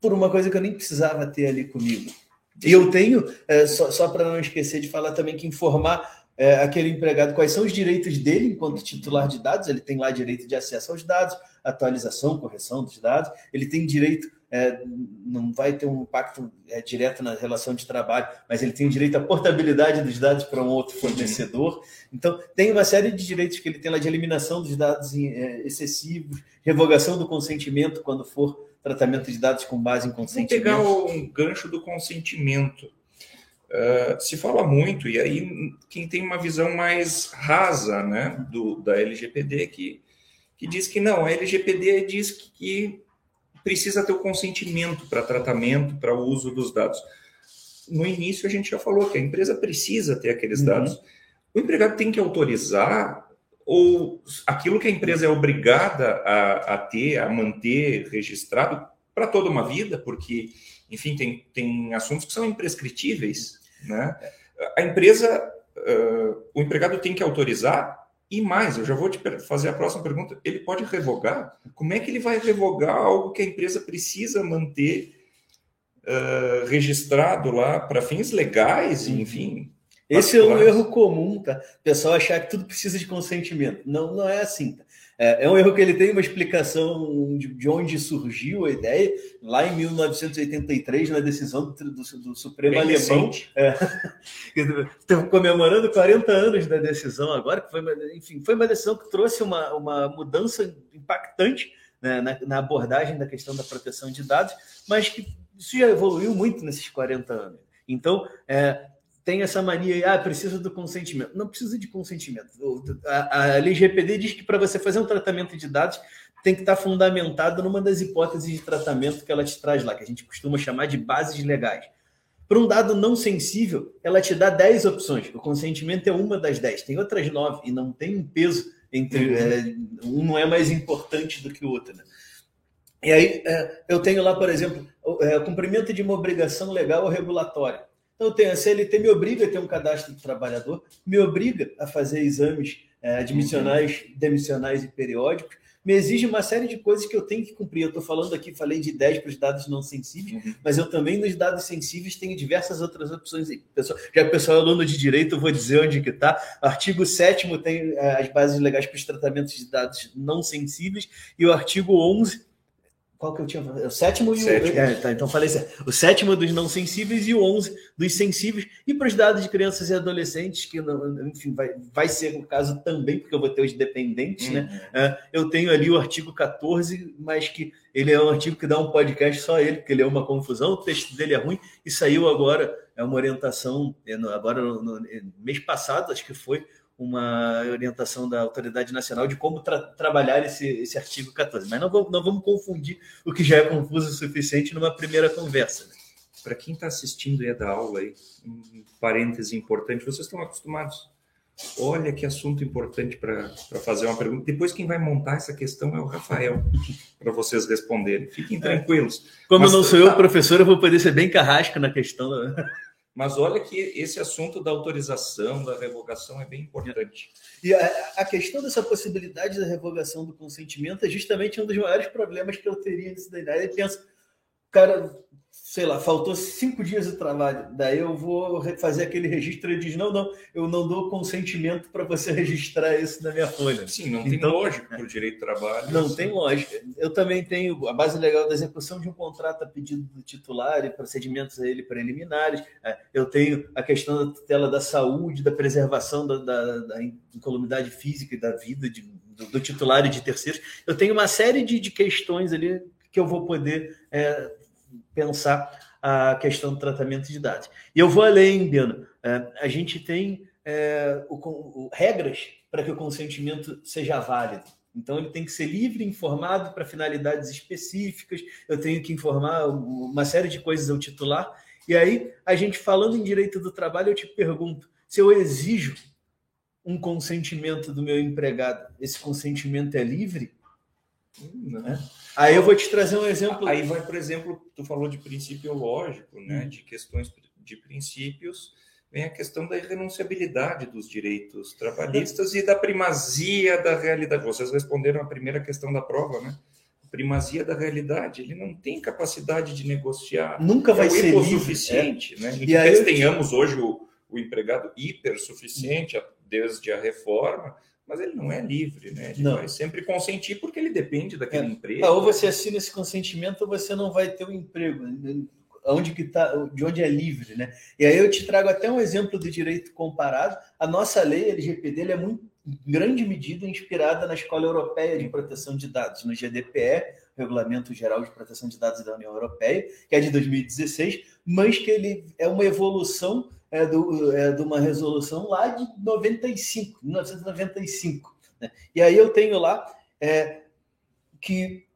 por 0.00 0.12
uma 0.12 0.30
coisa 0.30 0.48
que 0.48 0.56
eu 0.56 0.60
nem 0.60 0.72
precisava 0.72 1.26
ter 1.26 1.46
ali 1.46 1.64
comigo. 1.64 2.12
E 2.64 2.70
eu 2.70 2.90
tenho, 2.90 3.24
é, 3.48 3.66
só, 3.66 3.90
só 3.90 4.08
para 4.08 4.24
não 4.24 4.38
esquecer 4.38 4.80
de 4.80 4.88
falar 4.88 5.12
também, 5.12 5.36
que 5.36 5.46
informar 5.46 6.21
é, 6.36 6.56
aquele 6.56 6.88
empregado 6.88 7.34
quais 7.34 7.52
são 7.52 7.64
os 7.64 7.72
direitos 7.72 8.18
dele 8.18 8.46
enquanto 8.46 8.82
titular 8.82 9.28
de 9.28 9.38
dados. 9.38 9.68
Ele 9.68 9.80
tem 9.80 9.98
lá 9.98 10.10
direito 10.10 10.46
de 10.46 10.54
acesso 10.54 10.92
aos 10.92 11.02
dados, 11.02 11.36
atualização, 11.62 12.38
correção 12.38 12.82
dos 12.82 12.98
dados. 12.98 13.30
Ele 13.52 13.66
tem 13.66 13.86
direito, 13.86 14.30
é, 14.50 14.80
não 15.24 15.52
vai 15.52 15.74
ter 15.74 15.86
um 15.86 16.02
impacto 16.02 16.50
é, 16.68 16.80
direto 16.80 17.22
na 17.22 17.34
relação 17.34 17.74
de 17.74 17.86
trabalho, 17.86 18.26
mas 18.48 18.62
ele 18.62 18.72
tem 18.72 18.88
direito 18.88 19.16
à 19.16 19.20
portabilidade 19.20 20.02
dos 20.02 20.18
dados 20.18 20.44
para 20.44 20.62
um 20.62 20.68
outro 20.68 20.96
fornecedor. 20.96 21.84
Então, 22.12 22.40
tem 22.56 22.72
uma 22.72 22.84
série 22.84 23.10
de 23.10 23.26
direitos 23.26 23.58
que 23.58 23.68
ele 23.68 23.78
tem 23.78 23.90
lá 23.90 23.98
de 23.98 24.08
eliminação 24.08 24.62
dos 24.62 24.76
dados 24.76 25.14
é, 25.14 25.62
excessivos, 25.66 26.42
revogação 26.62 27.18
do 27.18 27.28
consentimento 27.28 28.02
quando 28.02 28.24
for 28.24 28.68
tratamento 28.82 29.30
de 29.30 29.38
dados 29.38 29.64
com 29.64 29.80
base 29.80 30.08
em 30.08 30.12
consentimento. 30.12 30.64
Vou 30.64 31.06
pegar 31.06 31.14
um 31.14 31.28
gancho 31.28 31.68
do 31.68 31.80
consentimento 31.82 32.90
Uh, 33.72 34.20
se 34.20 34.36
fala 34.36 34.66
muito, 34.66 35.08
e 35.08 35.18
aí 35.18 35.72
quem 35.88 36.06
tem 36.06 36.20
uma 36.20 36.36
visão 36.36 36.76
mais 36.76 37.30
rasa 37.32 38.02
né, 38.02 38.44
do, 38.50 38.76
da 38.82 39.00
LGPD, 39.00 39.68
que, 39.68 40.02
que 40.58 40.66
diz 40.66 40.86
que 40.86 41.00
não, 41.00 41.24
a 41.24 41.32
LGPD 41.32 42.04
diz 42.04 42.32
que 42.54 43.02
precisa 43.64 44.04
ter 44.04 44.12
o 44.12 44.18
consentimento 44.18 45.06
para 45.06 45.22
tratamento, 45.22 45.96
para 45.96 46.14
o 46.14 46.20
uso 46.20 46.50
dos 46.50 46.72
dados. 46.72 47.00
No 47.88 48.06
início 48.06 48.46
a 48.46 48.50
gente 48.50 48.70
já 48.70 48.78
falou 48.78 49.08
que 49.08 49.16
a 49.16 49.20
empresa 49.20 49.54
precisa 49.54 50.16
ter 50.16 50.30
aqueles 50.30 50.60
uhum. 50.60 50.66
dados. 50.66 51.00
O 51.54 51.58
empregado 51.58 51.96
tem 51.96 52.12
que 52.12 52.20
autorizar 52.20 53.26
ou 53.64 54.22
aquilo 54.46 54.78
que 54.78 54.88
a 54.88 54.90
empresa 54.90 55.26
é 55.26 55.28
obrigada 55.28 56.16
a, 56.24 56.74
a 56.74 56.78
ter, 56.78 57.18
a 57.18 57.28
manter 57.28 58.08
registrado 58.08 58.86
para 59.14 59.26
toda 59.26 59.50
uma 59.50 59.66
vida, 59.66 59.98
porque, 59.98 60.50
enfim, 60.90 61.14
tem, 61.16 61.46
tem 61.52 61.94
assuntos 61.94 62.26
que 62.26 62.32
são 62.32 62.44
imprescritíveis. 62.44 63.60
Né? 63.84 64.16
A 64.76 64.82
empresa, 64.82 65.52
uh, 65.76 66.42
o 66.54 66.62
empregado 66.62 66.98
tem 66.98 67.14
que 67.14 67.22
autorizar 67.22 68.02
e 68.32 68.40
mais, 68.40 68.78
eu 68.78 68.84
já 68.86 68.94
vou 68.94 69.10
te 69.10 69.20
fazer 69.40 69.68
a 69.68 69.74
próxima 69.74 70.02
pergunta. 70.02 70.40
Ele 70.42 70.60
pode 70.60 70.84
revogar? 70.84 71.54
Como 71.74 71.92
é 71.92 71.98
que 71.98 72.10
ele 72.10 72.18
vai 72.18 72.38
revogar 72.38 72.96
algo 72.96 73.30
que 73.32 73.42
a 73.42 73.44
empresa 73.44 73.80
precisa 73.80 74.42
manter 74.42 75.14
uh, 76.02 76.66
registrado 76.66 77.50
lá 77.50 77.78
para 77.78 78.00
fins 78.00 78.30
legais, 78.30 79.06
uhum. 79.06 79.20
enfim? 79.20 79.72
Esse 80.18 80.38
é 80.38 80.42
um 80.42 80.58
erro 80.58 80.84
comum, 80.86 81.40
tá? 81.40 81.60
O 81.80 81.82
pessoal 81.82 82.14
achar 82.14 82.38
que 82.40 82.50
tudo 82.50 82.64
precisa 82.64 82.98
de 82.98 83.06
consentimento. 83.06 83.82
Não, 83.86 84.14
não 84.14 84.28
é 84.28 84.42
assim. 84.42 84.72
Tá? 84.72 84.84
É, 85.18 85.44
é, 85.44 85.48
um 85.48 85.56
erro 85.56 85.74
que 85.74 85.80
ele 85.80 85.94
tem 85.94 86.10
uma 86.10 86.20
explicação 86.20 87.36
de, 87.38 87.46
de, 87.48 87.68
onde 87.68 87.98
surgiu 87.98 88.64
a 88.64 88.70
ideia, 88.70 89.12
lá 89.42 89.66
em 89.66 89.76
1983, 89.76 91.10
na 91.10 91.20
decisão 91.20 91.66
do, 91.66 91.72
do, 91.72 92.02
do 92.02 92.34
Supremo 92.34 92.72
Bem 92.72 92.96
Alemão. 92.96 93.30
É, 93.54 93.74
estão 94.98 95.28
comemorando 95.28 95.90
40 95.90 96.32
anos 96.32 96.66
da 96.66 96.78
decisão 96.78 97.32
agora, 97.32 97.60
que 97.60 97.70
foi 97.70 97.80
uma, 97.80 97.92
enfim, 98.14 98.42
foi 98.44 98.54
uma 98.54 98.66
decisão 98.66 98.96
que 98.96 99.10
trouxe 99.10 99.42
uma, 99.42 99.72
uma 99.74 100.08
mudança 100.08 100.74
impactante 100.92 101.72
né, 102.00 102.20
na, 102.20 102.38
na 102.44 102.58
abordagem 102.58 103.16
da 103.16 103.26
questão 103.26 103.54
da 103.54 103.62
proteção 103.62 104.10
de 104.10 104.24
dados, 104.24 104.54
mas 104.88 105.08
que 105.08 105.26
isso 105.56 105.78
já 105.78 105.88
evoluiu 105.88 106.34
muito 106.34 106.64
nesses 106.64 106.88
40 106.88 107.32
anos. 107.32 107.60
Então, 107.86 108.26
é, 108.48 108.86
tem 109.24 109.42
essa 109.42 109.62
mania, 109.62 110.12
ah, 110.12 110.18
precisa 110.18 110.58
do 110.58 110.70
consentimento. 110.70 111.30
Não 111.34 111.46
precisa 111.46 111.78
de 111.78 111.86
consentimento. 111.86 112.50
A, 113.06 113.42
a 113.42 113.48
LGPD 113.56 114.18
diz 114.18 114.32
que 114.32 114.42
para 114.42 114.58
você 114.58 114.78
fazer 114.78 114.98
um 114.98 115.06
tratamento 115.06 115.56
de 115.56 115.68
dados 115.68 116.00
tem 116.42 116.54
que 116.54 116.62
estar 116.62 116.74
fundamentado 116.74 117.62
numa 117.62 117.80
das 117.80 118.00
hipóteses 118.00 118.50
de 118.50 118.58
tratamento 118.58 119.24
que 119.24 119.30
ela 119.30 119.44
te 119.44 119.60
traz 119.60 119.84
lá, 119.84 119.94
que 119.94 120.02
a 120.02 120.06
gente 120.06 120.24
costuma 120.24 120.58
chamar 120.58 120.86
de 120.86 120.98
bases 120.98 121.42
legais. 121.44 121.84
Para 122.48 122.58
um 122.58 122.66
dado 122.66 122.94
não 122.94 123.14
sensível, 123.14 123.96
ela 124.02 124.20
te 124.20 124.34
dá 124.34 124.50
10 124.50 124.84
opções. 124.84 125.30
O 125.32 125.38
consentimento 125.38 126.08
é 126.08 126.12
uma 126.12 126.36
das 126.38 126.58
10. 126.58 126.82
Tem 126.82 126.98
outras 126.98 127.30
9 127.30 127.62
e 127.64 127.72
não 127.72 127.92
tem 127.92 128.16
um 128.16 128.24
peso 128.24 128.70
entre. 128.92 129.34
É, 129.34 129.74
um 130.04 130.24
não 130.24 130.38
é 130.38 130.44
mais 130.44 130.70
importante 130.70 131.42
do 131.42 131.50
que 131.50 131.64
o 131.64 131.70
outro. 131.70 131.96
Né? 131.96 132.02
E 133.04 133.12
aí, 133.12 133.42
é, 133.46 133.82
eu 133.88 134.00
tenho 134.00 134.22
lá, 134.22 134.34
por 134.34 134.50
exemplo, 134.50 134.86
o 135.02 135.22
é, 135.22 135.40
cumprimento 135.40 135.92
de 135.92 136.02
uma 136.02 136.14
obrigação 136.14 136.72
legal 136.72 137.04
ou 137.04 137.08
regulatória. 137.08 137.84
Então, 138.22 138.32
tenho 138.32 138.52
a 138.52 138.56
CLT 138.56 139.00
me 139.00 139.08
obriga 139.08 139.46
a 139.46 139.48
ter 139.48 139.58
um 139.58 139.66
cadastro 139.66 140.14
de 140.14 140.22
trabalhador, 140.22 140.84
me 141.04 141.18
obriga 141.18 141.72
a 141.76 141.88
fazer 141.88 142.20
exames 142.20 142.78
é, 143.02 143.16
admissionais, 143.16 144.04
uhum. 144.06 144.14
demissionais 144.16 144.84
e 144.84 144.88
periódicos, 144.88 145.56
me 145.84 145.92
exige 145.94 146.24
uma 146.26 146.40
série 146.40 146.68
de 146.68 146.78
coisas 146.78 147.04
que 147.04 147.16
eu 147.16 147.22
tenho 147.22 147.44
que 147.44 147.52
cumprir. 147.52 147.82
Eu 147.82 147.88
estou 147.88 148.00
falando 148.00 148.32
aqui, 148.32 148.54
falei 148.54 148.78
de 148.78 148.92
10 148.92 149.18
para 149.18 149.28
os 149.28 149.36
dados 149.36 149.66
não 149.66 149.82
sensíveis, 149.82 150.44
uhum. 150.44 150.54
mas 150.64 150.78
eu 150.78 150.88
também 150.88 151.18
nos 151.18 151.34
dados 151.34 151.64
sensíveis 151.64 152.14
tenho 152.14 152.36
diversas 152.36 152.80
outras 152.80 153.10
opções. 153.10 153.48
Pessoal, 153.74 153.98
já 154.14 154.30
pessoal 154.30 154.60
aluno 154.60 154.86
de 154.86 154.96
direito, 154.96 155.34
eu 155.34 155.40
vou 155.40 155.50
dizer 155.50 155.80
onde 155.80 156.00
que 156.00 156.10
está. 156.10 156.40
Artigo 156.62 157.04
7 157.04 157.58
tem 157.58 157.94
é, 157.96 158.22
as 158.22 158.32
bases 158.32 158.60
legais 158.60 158.86
para 158.86 158.94
os 158.94 159.04
tratamentos 159.04 159.54
de 159.54 159.68
dados 159.68 160.12
não 160.14 160.44
sensíveis, 160.44 161.08
e 161.36 161.44
o 161.44 161.52
artigo 161.52 161.92
11 161.92 162.51
qual 163.22 163.32
que 163.32 163.40
eu 163.40 163.46
tinha? 163.46 163.62
O 163.62 163.88
sétimo 163.88 164.34
e 164.34 164.42
o. 164.42 164.48
É, 164.48 164.94
tá, 164.94 165.12
então 165.12 165.28
falei 165.28 165.48
assim, 165.48 165.64
o 165.86 165.92
sétimo 165.92 166.34
dos 166.34 166.50
não 166.50 166.68
sensíveis 166.68 167.28
e 167.28 167.32
o 167.32 167.40
onze 167.40 167.72
dos 167.96 168.16
sensíveis. 168.16 168.66
E 168.84 168.92
para 168.92 169.06
os 169.06 169.14
dados 169.14 169.44
de 169.44 169.48
crianças 169.48 169.90
e 169.90 169.94
adolescentes, 169.94 170.66
que 170.66 170.80
enfim, 171.24 171.54
vai, 171.54 171.68
vai 171.92 172.08
ser 172.08 172.36
o 172.36 172.44
caso 172.44 172.82
também, 172.82 173.20
porque 173.20 173.32
eu 173.32 173.38
vou 173.38 173.48
ter 173.48 173.62
os 173.62 173.72
dependentes, 173.74 174.48
uhum. 174.48 174.54
né? 174.54 174.88
É, 174.92 175.18
eu 175.32 175.48
tenho 175.48 175.70
ali 175.70 175.88
o 175.88 175.96
artigo 175.96 176.34
14, 176.34 177.14
mas 177.16 177.46
que 177.46 177.72
ele 177.94 178.10
é 178.10 178.20
um 178.20 178.28
artigo 178.28 178.56
que 178.56 178.66
dá 178.66 178.76
um 178.76 178.90
podcast 178.90 179.40
só 179.40 179.60
ele, 179.60 179.76
porque 179.76 179.92
ele 179.92 180.02
é 180.02 180.06
uma 180.06 180.26
confusão, 180.26 180.72
o 180.72 180.78
texto 180.78 181.14
dele 181.14 181.34
é 181.34 181.38
ruim, 181.38 181.60
e 181.86 181.92
saiu 181.92 182.28
agora, 182.28 182.76
é 182.96 183.04
uma 183.04 183.14
orientação, 183.14 183.94
é, 184.04 184.14
agora 184.14 184.60
no, 184.60 184.82
no 184.82 185.32
mês 185.38 185.60
passado, 185.60 186.10
acho 186.10 186.26
que 186.26 186.34
foi, 186.34 186.66
uma 187.02 187.62
orientação 187.70 188.28
da 188.28 188.40
Autoridade 188.40 188.92
Nacional 188.92 189.26
de 189.26 189.36
como 189.36 189.60
tra 189.60 189.78
trabalhar 189.80 190.44
esse, 190.44 190.66
esse 190.66 190.96
artigo 190.96 191.32
14. 191.32 191.68
Mas 191.68 191.80
não 191.80 191.90
vamos, 191.90 192.10
não 192.10 192.22
vamos 192.22 192.44
confundir 192.44 192.98
o 193.24 193.32
que 193.32 193.42
já 193.42 193.56
é 193.56 193.68
confuso 193.68 194.08
o 194.08 194.12
suficiente 194.12 194.74
numa 194.74 194.94
primeira 194.94 195.28
conversa. 195.28 195.86
Né? 195.86 195.94
Para 196.42 196.54
quem 196.54 196.74
está 196.74 196.86
assistindo 196.86 197.42
e 197.42 197.48
é 197.48 197.54
da 197.54 197.70
aula 197.70 198.00
aí, 198.00 198.14
um 198.46 198.84
parêntese 199.00 199.56
importante, 199.56 200.04
vocês 200.04 200.26
estão 200.26 200.40
acostumados. 200.40 201.10
Olha 201.78 202.12
que 202.12 202.26
assunto 202.26 202.64
importante 202.64 203.16
para 203.16 203.50
fazer 203.84 204.06
uma 204.06 204.16
pergunta. 204.16 204.44
Depois 204.44 204.72
quem 204.72 204.86
vai 204.86 204.98
montar 204.98 205.36
essa 205.36 205.54
questão 205.54 205.94
é 205.94 206.00
o 206.00 206.06
Rafael, 206.06 206.64
para 207.18 207.30
vocês 207.30 207.66
responderem. 207.66 208.30
Fiquem 208.30 208.58
é. 208.58 208.60
tranquilos. 208.60 209.26
Como 209.48 209.60
Mas, 209.60 209.72
não 209.72 209.82
sou 209.82 210.00
tá... 210.00 210.06
eu, 210.06 210.16
professor, 210.16 210.60
eu 210.60 210.66
vou 210.66 210.80
poder 210.80 210.98
ser 210.98 211.12
bem 211.12 211.30
carrasco 211.30 211.78
na 211.78 211.90
questão. 211.90 212.30
Né? 212.30 212.64
Mas 213.14 213.36
olha 213.36 213.60
que 213.60 213.76
esse 213.76 214.18
assunto 214.18 214.62
da 214.62 214.70
autorização, 214.70 215.64
da 215.64 215.78
revogação 215.78 216.40
é 216.40 216.46
bem 216.46 216.62
importante. 216.62 217.30
E 217.62 217.74
a, 217.74 218.12
a, 218.16 218.24
questão 218.24 218.62
dessa 218.62 218.82
possibilidade 218.82 219.60
da 219.60 219.66
revogação 219.66 220.24
do 220.24 220.32
consentimento 220.32 221.04
é 221.04 221.10
justamente 221.10 221.60
um 221.60 221.66
dos 221.66 221.76
maiores 221.76 222.06
problemas 222.06 222.56
que 222.56 222.66
eu 222.66 222.74
teria 222.76 223.10
nisso 223.10 223.30
daí. 223.30 223.46
Aí 223.48 223.68
pensa, 223.68 224.02
cara, 224.72 225.22
sei 225.72 225.86
lá, 225.86 226.00
faltou 226.00 226.34
cinco 226.34 226.82
dias 226.82 227.06
de 227.06 227.12
trabalho, 227.16 227.68
daí 227.74 227.98
eu 227.98 228.16
vou 228.16 228.62
fazer 228.78 229.04
aquele 229.04 229.28
registro 229.28 229.70
e 229.70 229.74
ele 229.74 229.82
diz, 229.82 229.96
não, 229.96 230.12
não, 230.12 230.32
eu 230.54 230.66
não 230.66 230.88
dou 230.88 231.08
consentimento 231.08 231.90
para 231.90 232.04
você 232.04 232.32
registrar 232.32 232.98
isso 232.98 233.22
na 233.22 233.32
minha 233.32 233.46
folha. 233.46 233.86
Sim, 233.86 234.10
não 234.10 234.22
tem 234.22 234.34
então, 234.34 234.50
lógica 234.50 234.86
para 234.86 235.02
o 235.02 235.06
direito 235.06 235.34
de 235.34 235.40
trabalho. 235.40 235.90
Não 235.90 236.06
assim. 236.06 236.16
tem 236.16 236.30
lógica. 236.30 236.78
Eu 236.96 237.10
também 237.10 237.44
tenho 237.44 237.86
a 237.86 237.92
base 237.92 238.18
legal 238.18 238.48
da 238.48 238.54
execução 238.54 238.98
de 238.98 239.08
um 239.08 239.12
contrato 239.12 239.62
a 239.62 239.66
pedido 239.66 240.02
do 240.14 240.22
titular 240.22 240.84
e 240.84 240.90
procedimentos 240.90 241.58
a 241.60 241.66
ele 241.66 241.82
preliminares. 241.82 242.62
É, 242.82 242.98
eu 243.12 243.26
tenho 243.26 243.68
a 243.74 243.82
questão 243.82 244.26
da 244.26 244.32
tutela 244.32 244.70
da 244.70 244.80
saúde, 244.80 245.42
da 245.42 245.52
preservação 245.52 246.26
da, 246.26 246.36
da, 246.36 246.78
da 246.78 247.02
incolumidade 247.34 247.90
física 247.90 248.34
e 248.34 248.40
da 248.40 248.56
vida 248.56 248.88
de, 248.90 249.02
do, 249.02 249.46
do, 249.46 249.60
titular 249.60 250.04
e 250.06 250.08
de 250.08 250.22
terceiros. 250.22 250.60
Eu 250.86 250.94
tenho 250.94 251.12
uma 251.12 251.28
série 251.28 251.62
de, 251.62 251.78
de 251.78 251.90
questões 251.90 252.52
ali 252.52 252.82
que 253.10 253.20
eu 253.20 253.26
vou 253.26 253.44
poder 253.44 253.98
é, 254.10 254.50
pensar 255.14 255.70
a 256.00 256.34
questão 256.34 256.74
do 256.74 256.80
tratamento 256.80 257.28
de 257.28 257.38
dados. 257.38 257.70
E 257.94 258.00
eu 258.00 258.08
vou 258.08 258.24
além, 258.24 258.68
Beno. 258.68 259.06
É, 259.22 259.52
a 259.60 259.68
gente 259.68 260.00
tem 260.00 260.48
é, 260.64 261.24
o, 261.28 261.36
o, 261.36 261.90
regras 261.92 262.48
para 262.70 262.82
que 262.82 262.90
o 262.90 262.96
consentimento 262.96 263.80
seja 263.84 264.18
válido. 264.18 264.64
Então, 264.94 265.18
ele 265.18 265.30
tem 265.30 265.44
que 265.44 265.52
ser 265.52 265.66
livre, 265.66 266.04
informado 266.04 266.74
para 266.74 266.84
finalidades 266.84 267.48
específicas. 267.48 268.42
Eu 268.68 268.78
tenho 268.78 269.02
que 269.02 269.12
informar 269.12 269.66
uma 269.66 270.24
série 270.24 270.48
de 270.48 270.60
coisas 270.60 270.90
ao 270.90 270.98
titular. 270.98 271.50
E 271.88 271.96
aí, 271.96 272.32
a 272.44 272.54
gente 272.54 272.78
falando 272.78 273.16
em 273.16 273.22
direito 273.22 273.58
do 273.58 273.72
trabalho, 273.72 274.10
eu 274.10 274.14
te 274.14 274.26
pergunto: 274.26 274.90
se 275.08 275.20
eu 275.20 275.32
exijo 275.32 275.94
um 276.84 277.00
consentimento 277.00 277.92
do 277.92 278.02
meu 278.02 278.18
empregado, 278.18 278.92
esse 279.00 279.18
consentimento 279.18 279.94
é 279.94 280.02
livre? 280.02 280.52
Não. 281.54 281.86
É. 281.86 281.98
Aí 282.36 282.56
eu 282.56 282.62
vou 282.62 282.74
te 282.74 282.88
trazer 282.88 283.16
um 283.16 283.26
exemplo. 283.26 283.66
Aí 283.66 283.82
vai, 283.82 284.04
por 284.04 284.14
exemplo, 284.14 284.60
tu 284.74 284.84
falou 284.84 285.08
de 285.08 285.18
princípio 285.18 285.72
lógico, 285.72 286.40
né? 286.40 286.64
Hum. 286.64 286.68
De 286.68 286.82
questões 286.82 287.32
de 287.56 287.76
princípios 287.76 288.74
vem 289.10 289.24
a 289.24 289.30
questão 289.30 289.66
da 289.66 289.76
irrenunciabilidade 289.76 290.86
dos 290.86 291.08
direitos 291.08 291.74
trabalhistas 291.74 292.54
e 292.54 292.64
da 292.64 292.74
primazia 292.74 293.80
da 293.80 293.98
realidade. 293.98 294.44
Vocês 294.44 294.72
responderam 294.72 295.20
a 295.20 295.26
primeira 295.26 295.60
questão 295.60 295.92
da 295.92 296.00
prova, 296.00 296.40
né? 296.40 296.58
primazia 297.12 297.62
da 297.62 297.76
realidade. 297.76 298.40
Ele 298.40 298.54
não 298.54 298.74
tem 298.74 298.98
capacidade 299.00 299.76
de 299.76 299.86
negociar. 299.86 300.60
Nunca 300.60 300.94
vai 300.94 301.08
é 301.08 301.10
ser 301.10 301.44
suficiente, 301.44 302.40
né? 302.40 302.56
E 302.58 302.74
aí 302.74 303.04
tenhamos 303.04 303.52
hoje 303.52 303.78
o, 303.78 304.08
o 304.30 304.38
empregado 304.38 304.90
hipersuficiente 304.96 306.20
desde 306.46 306.90
a 306.90 306.98
reforma, 306.98 307.76
mas 308.06 308.20
ele 308.20 308.34
não 308.34 308.50
é 308.50 308.60
livre, 308.60 309.12
né? 309.12 309.30
Ele 309.30 309.42
não. 309.42 309.56
vai 309.56 309.68
sempre 309.68 310.02
consentir 310.02 310.56
porque 310.56 310.78
ele 310.78 310.90
depende 310.90 311.36
daquele 311.36 311.66
é. 311.66 311.70
emprego. 311.70 312.04
Ah, 312.04 312.10
ou 312.10 312.22
você 312.22 312.46
assina 312.46 312.76
esse 312.76 312.92
consentimento 312.92 313.62
ou 313.62 313.68
você 313.68 313.94
não 313.94 314.12
vai 314.12 314.30
ter 314.30 314.44
o 314.44 314.48
um 314.48 314.52
emprego 314.52 315.04
onde 315.84 316.12
que 316.12 316.24
tá, 316.24 316.54
de 316.72 316.84
onde 316.84 317.02
é 317.02 317.08
livre, 317.08 317.56
né? 317.56 317.72
E 317.98 318.06
aí 318.06 318.16
eu 318.16 318.30
te 318.30 318.46
trago 318.46 318.68
até 318.68 318.90
um 318.90 319.00
exemplo 319.00 319.38
do 319.38 319.50
direito 319.50 319.92
comparado. 319.92 320.56
A 320.78 320.86
nossa 320.86 321.22
lei 321.22 321.50
LGPD 321.50 322.12
é 322.12 322.16
muito 322.16 322.52
em 322.64 322.92
grande 322.92 323.26
medida 323.26 323.66
inspirada 323.66 324.26
na 324.26 324.34
Escola 324.34 324.66
Europeia 324.66 325.18
de 325.18 325.28
Proteção 325.28 325.76
de 325.76 325.88
Dados, 325.88 326.24
no 326.24 326.32
GDPR, 326.32 327.16
Regulamento 327.36 327.92
Geral 327.92 328.22
de 328.22 328.30
Proteção 328.30 328.68
de 328.68 328.78
Dados 328.78 329.04
da 329.04 329.16
União 329.16 329.32
Europeia, 329.32 329.86
que 330.08 330.14
é 330.14 330.20
de 330.20 330.30
2016, 330.30 331.22
mas 331.44 331.78
que 331.78 331.90
ele 331.90 332.26
é 332.38 332.46
uma 332.46 332.64
evolução 332.64 333.50
é, 333.72 333.86
do, 333.86 334.36
é, 334.36 334.52
de 334.52 334.60
uma 334.62 334.78
resolução 334.78 335.48
lá 335.48 335.68
de 335.68 335.84
95, 335.98 337.00
1995. 337.02 338.36
Né? 338.60 338.70
E 338.94 339.00
aí 339.00 339.16
eu 339.16 339.30
tenho 339.30 339.58
lá 339.58 339.84
é, 340.20 340.60
que 341.40 341.86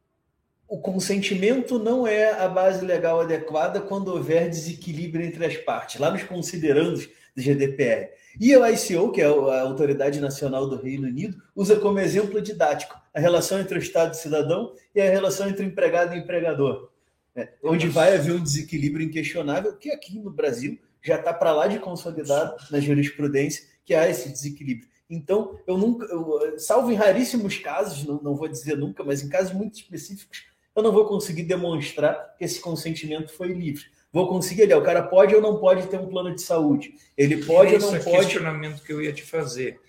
o 0.67 0.79
consentimento 0.79 1.79
não 1.79 2.05
é 2.05 2.31
a 2.31 2.49
base 2.49 2.83
legal 2.83 3.21
adequada 3.21 3.79
quando 3.79 4.09
houver 4.09 4.49
desequilíbrio 4.49 5.25
entre 5.25 5.45
as 5.45 5.55
partes, 5.55 6.01
lá 6.01 6.11
nos 6.11 6.23
considerandos 6.23 7.07
do 7.35 7.41
GDPR. 7.41 8.09
E 8.39 8.55
o 8.57 8.67
ICO, 8.67 9.11
que 9.11 9.21
é 9.21 9.25
a 9.25 9.61
Autoridade 9.61 10.19
Nacional 10.19 10.67
do 10.67 10.81
Reino 10.81 11.07
Unido, 11.07 11.41
usa 11.55 11.79
como 11.79 11.99
exemplo 11.99 12.41
didático 12.41 12.99
a 13.13 13.19
relação 13.19 13.59
entre 13.59 13.77
o 13.77 13.81
Estado 13.81 14.13
e 14.13 14.17
o 14.17 14.19
cidadão 14.19 14.73
e 14.93 14.99
a 14.99 15.09
relação 15.09 15.47
entre 15.47 15.63
o 15.63 15.67
empregado 15.67 16.13
e 16.13 16.19
o 16.19 16.21
empregador, 16.21 16.89
né? 17.35 17.49
onde 17.63 17.87
vai 17.87 18.15
haver 18.15 18.33
um 18.33 18.43
desequilíbrio 18.43 19.05
inquestionável, 19.05 19.77
que 19.77 19.91
aqui 19.91 20.19
no 20.19 20.31
Brasil 20.31 20.77
já 21.07 21.15
está 21.17 21.33
para 21.33 21.53
lá 21.53 21.67
de 21.67 21.79
consolidado 21.79 22.55
na 22.69 22.79
jurisprudência, 22.79 23.65
que 23.85 23.93
há 23.93 24.09
esse 24.09 24.29
desequilíbrio. 24.29 24.89
Então, 25.09 25.57
eu 25.65 25.77
nunca, 25.77 26.05
eu, 26.05 26.59
salvo 26.59 26.91
em 26.91 26.95
raríssimos 26.95 27.57
casos, 27.57 28.03
não, 28.03 28.21
não 28.21 28.35
vou 28.35 28.49
dizer 28.49 28.77
nunca, 28.77 29.05
mas 29.05 29.23
em 29.23 29.29
casos 29.29 29.53
muito 29.53 29.75
específicos, 29.75 30.45
eu 30.75 30.83
não 30.83 30.91
vou 30.91 31.05
conseguir 31.05 31.43
demonstrar 31.43 32.35
que 32.37 32.43
esse 32.43 32.59
consentimento 32.59 33.31
foi 33.31 33.47
livre. 33.53 33.85
Vou 34.11 34.27
conseguir 34.27 34.63
ali, 34.63 34.73
o 34.73 34.83
cara 34.83 35.03
pode 35.03 35.33
ou 35.33 35.41
não 35.41 35.59
pode 35.59 35.87
ter 35.87 35.97
um 35.97 36.07
plano 36.07 36.35
de 36.35 36.41
saúde. 36.41 36.93
Ele 37.17 37.43
pode 37.45 37.73
ou 37.75 37.79
não 37.79 37.87
pode. 37.89 37.99
Esse 37.99 38.11
questionamento 38.11 38.83
que 38.83 38.91
eu 38.91 39.01
ia 39.01 39.13
te 39.13 39.23
fazer. 39.23 39.79